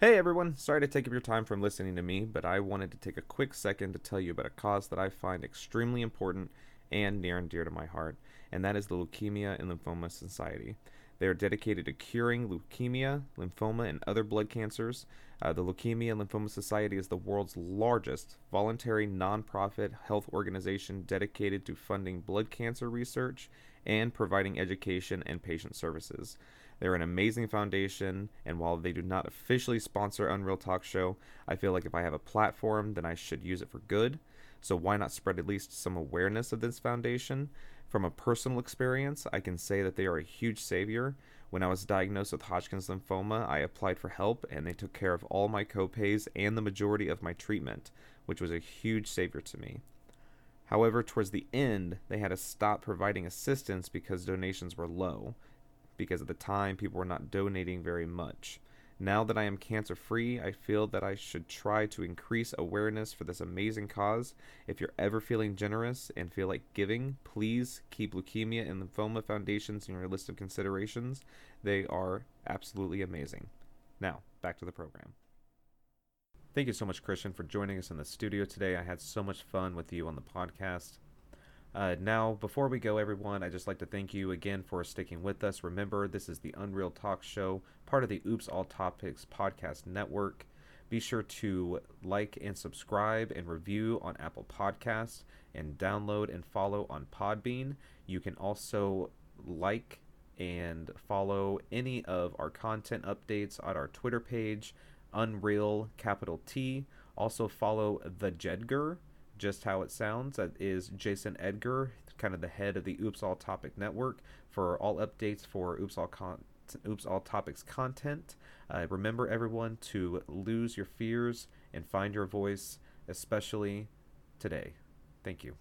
[0.00, 2.92] Hey everyone, sorry to take up your time from listening to me, but I wanted
[2.92, 6.02] to take a quick second to tell you about a cause that I find extremely
[6.02, 6.52] important
[6.92, 8.16] and near and dear to my heart,
[8.52, 10.76] and that is the Leukemia and Lymphoma Society.
[11.18, 15.04] They are dedicated to curing leukemia, lymphoma, and other blood cancers.
[15.42, 21.64] Uh, the Leukemia and Lymphoma Society is the world's largest voluntary nonprofit health organization dedicated
[21.66, 23.50] to funding blood cancer research
[23.84, 26.38] and providing education and patient services.
[26.80, 31.16] They're an amazing foundation, and while they do not officially sponsor Unreel Talk Show,
[31.48, 34.20] I feel like if I have a platform, then I should use it for good.
[34.60, 37.50] So why not spread at least some awareness of this foundation?
[37.88, 41.16] From a personal experience, I can say that they are a huge savior.
[41.48, 45.14] When I was diagnosed with Hodgkin's lymphoma, I applied for help and they took care
[45.14, 47.90] of all my copays and the majority of my treatment,
[48.26, 49.80] which was a huge savior to me.
[50.66, 55.34] However, towards the end, they had to stop providing assistance because donations were low,
[55.96, 58.60] because at the time people were not donating very much.
[59.00, 63.12] Now that I am cancer free, I feel that I should try to increase awareness
[63.12, 64.34] for this amazing cause.
[64.66, 69.88] If you're ever feeling generous and feel like giving, please keep Leukemia and Lymphoma Foundations
[69.88, 71.22] in your list of considerations.
[71.62, 73.46] They are absolutely amazing.
[74.00, 75.12] Now, back to the program.
[76.54, 78.76] Thank you so much, Christian, for joining us in the studio today.
[78.76, 80.98] I had so much fun with you on the podcast.
[81.74, 85.22] Uh, now, before we go, everyone, I'd just like to thank you again for sticking
[85.22, 85.62] with us.
[85.62, 90.46] Remember, this is the Unreel Talk Show, part of the Oops All Topics podcast network.
[90.88, 95.24] Be sure to like and subscribe and review on Apple Podcasts
[95.54, 97.76] and download and follow on Podbean.
[98.06, 99.10] You can also
[99.46, 100.00] like
[100.38, 104.74] and follow any of our content updates on our Twitter page,
[105.12, 106.86] Unreel capital T.
[107.16, 108.98] Also follow the Jedgar,
[109.38, 110.36] just how it sounds.
[110.36, 114.18] That is Jason Edgar, kind of the head of the Oops All Topic Network,
[114.50, 116.44] for all updates for Oops All Con-
[116.86, 118.34] Oops All Topics content.
[118.70, 123.88] Uh, remember, everyone, to lose your fears and find your voice, especially
[124.38, 124.74] today.
[125.24, 125.54] Thank you.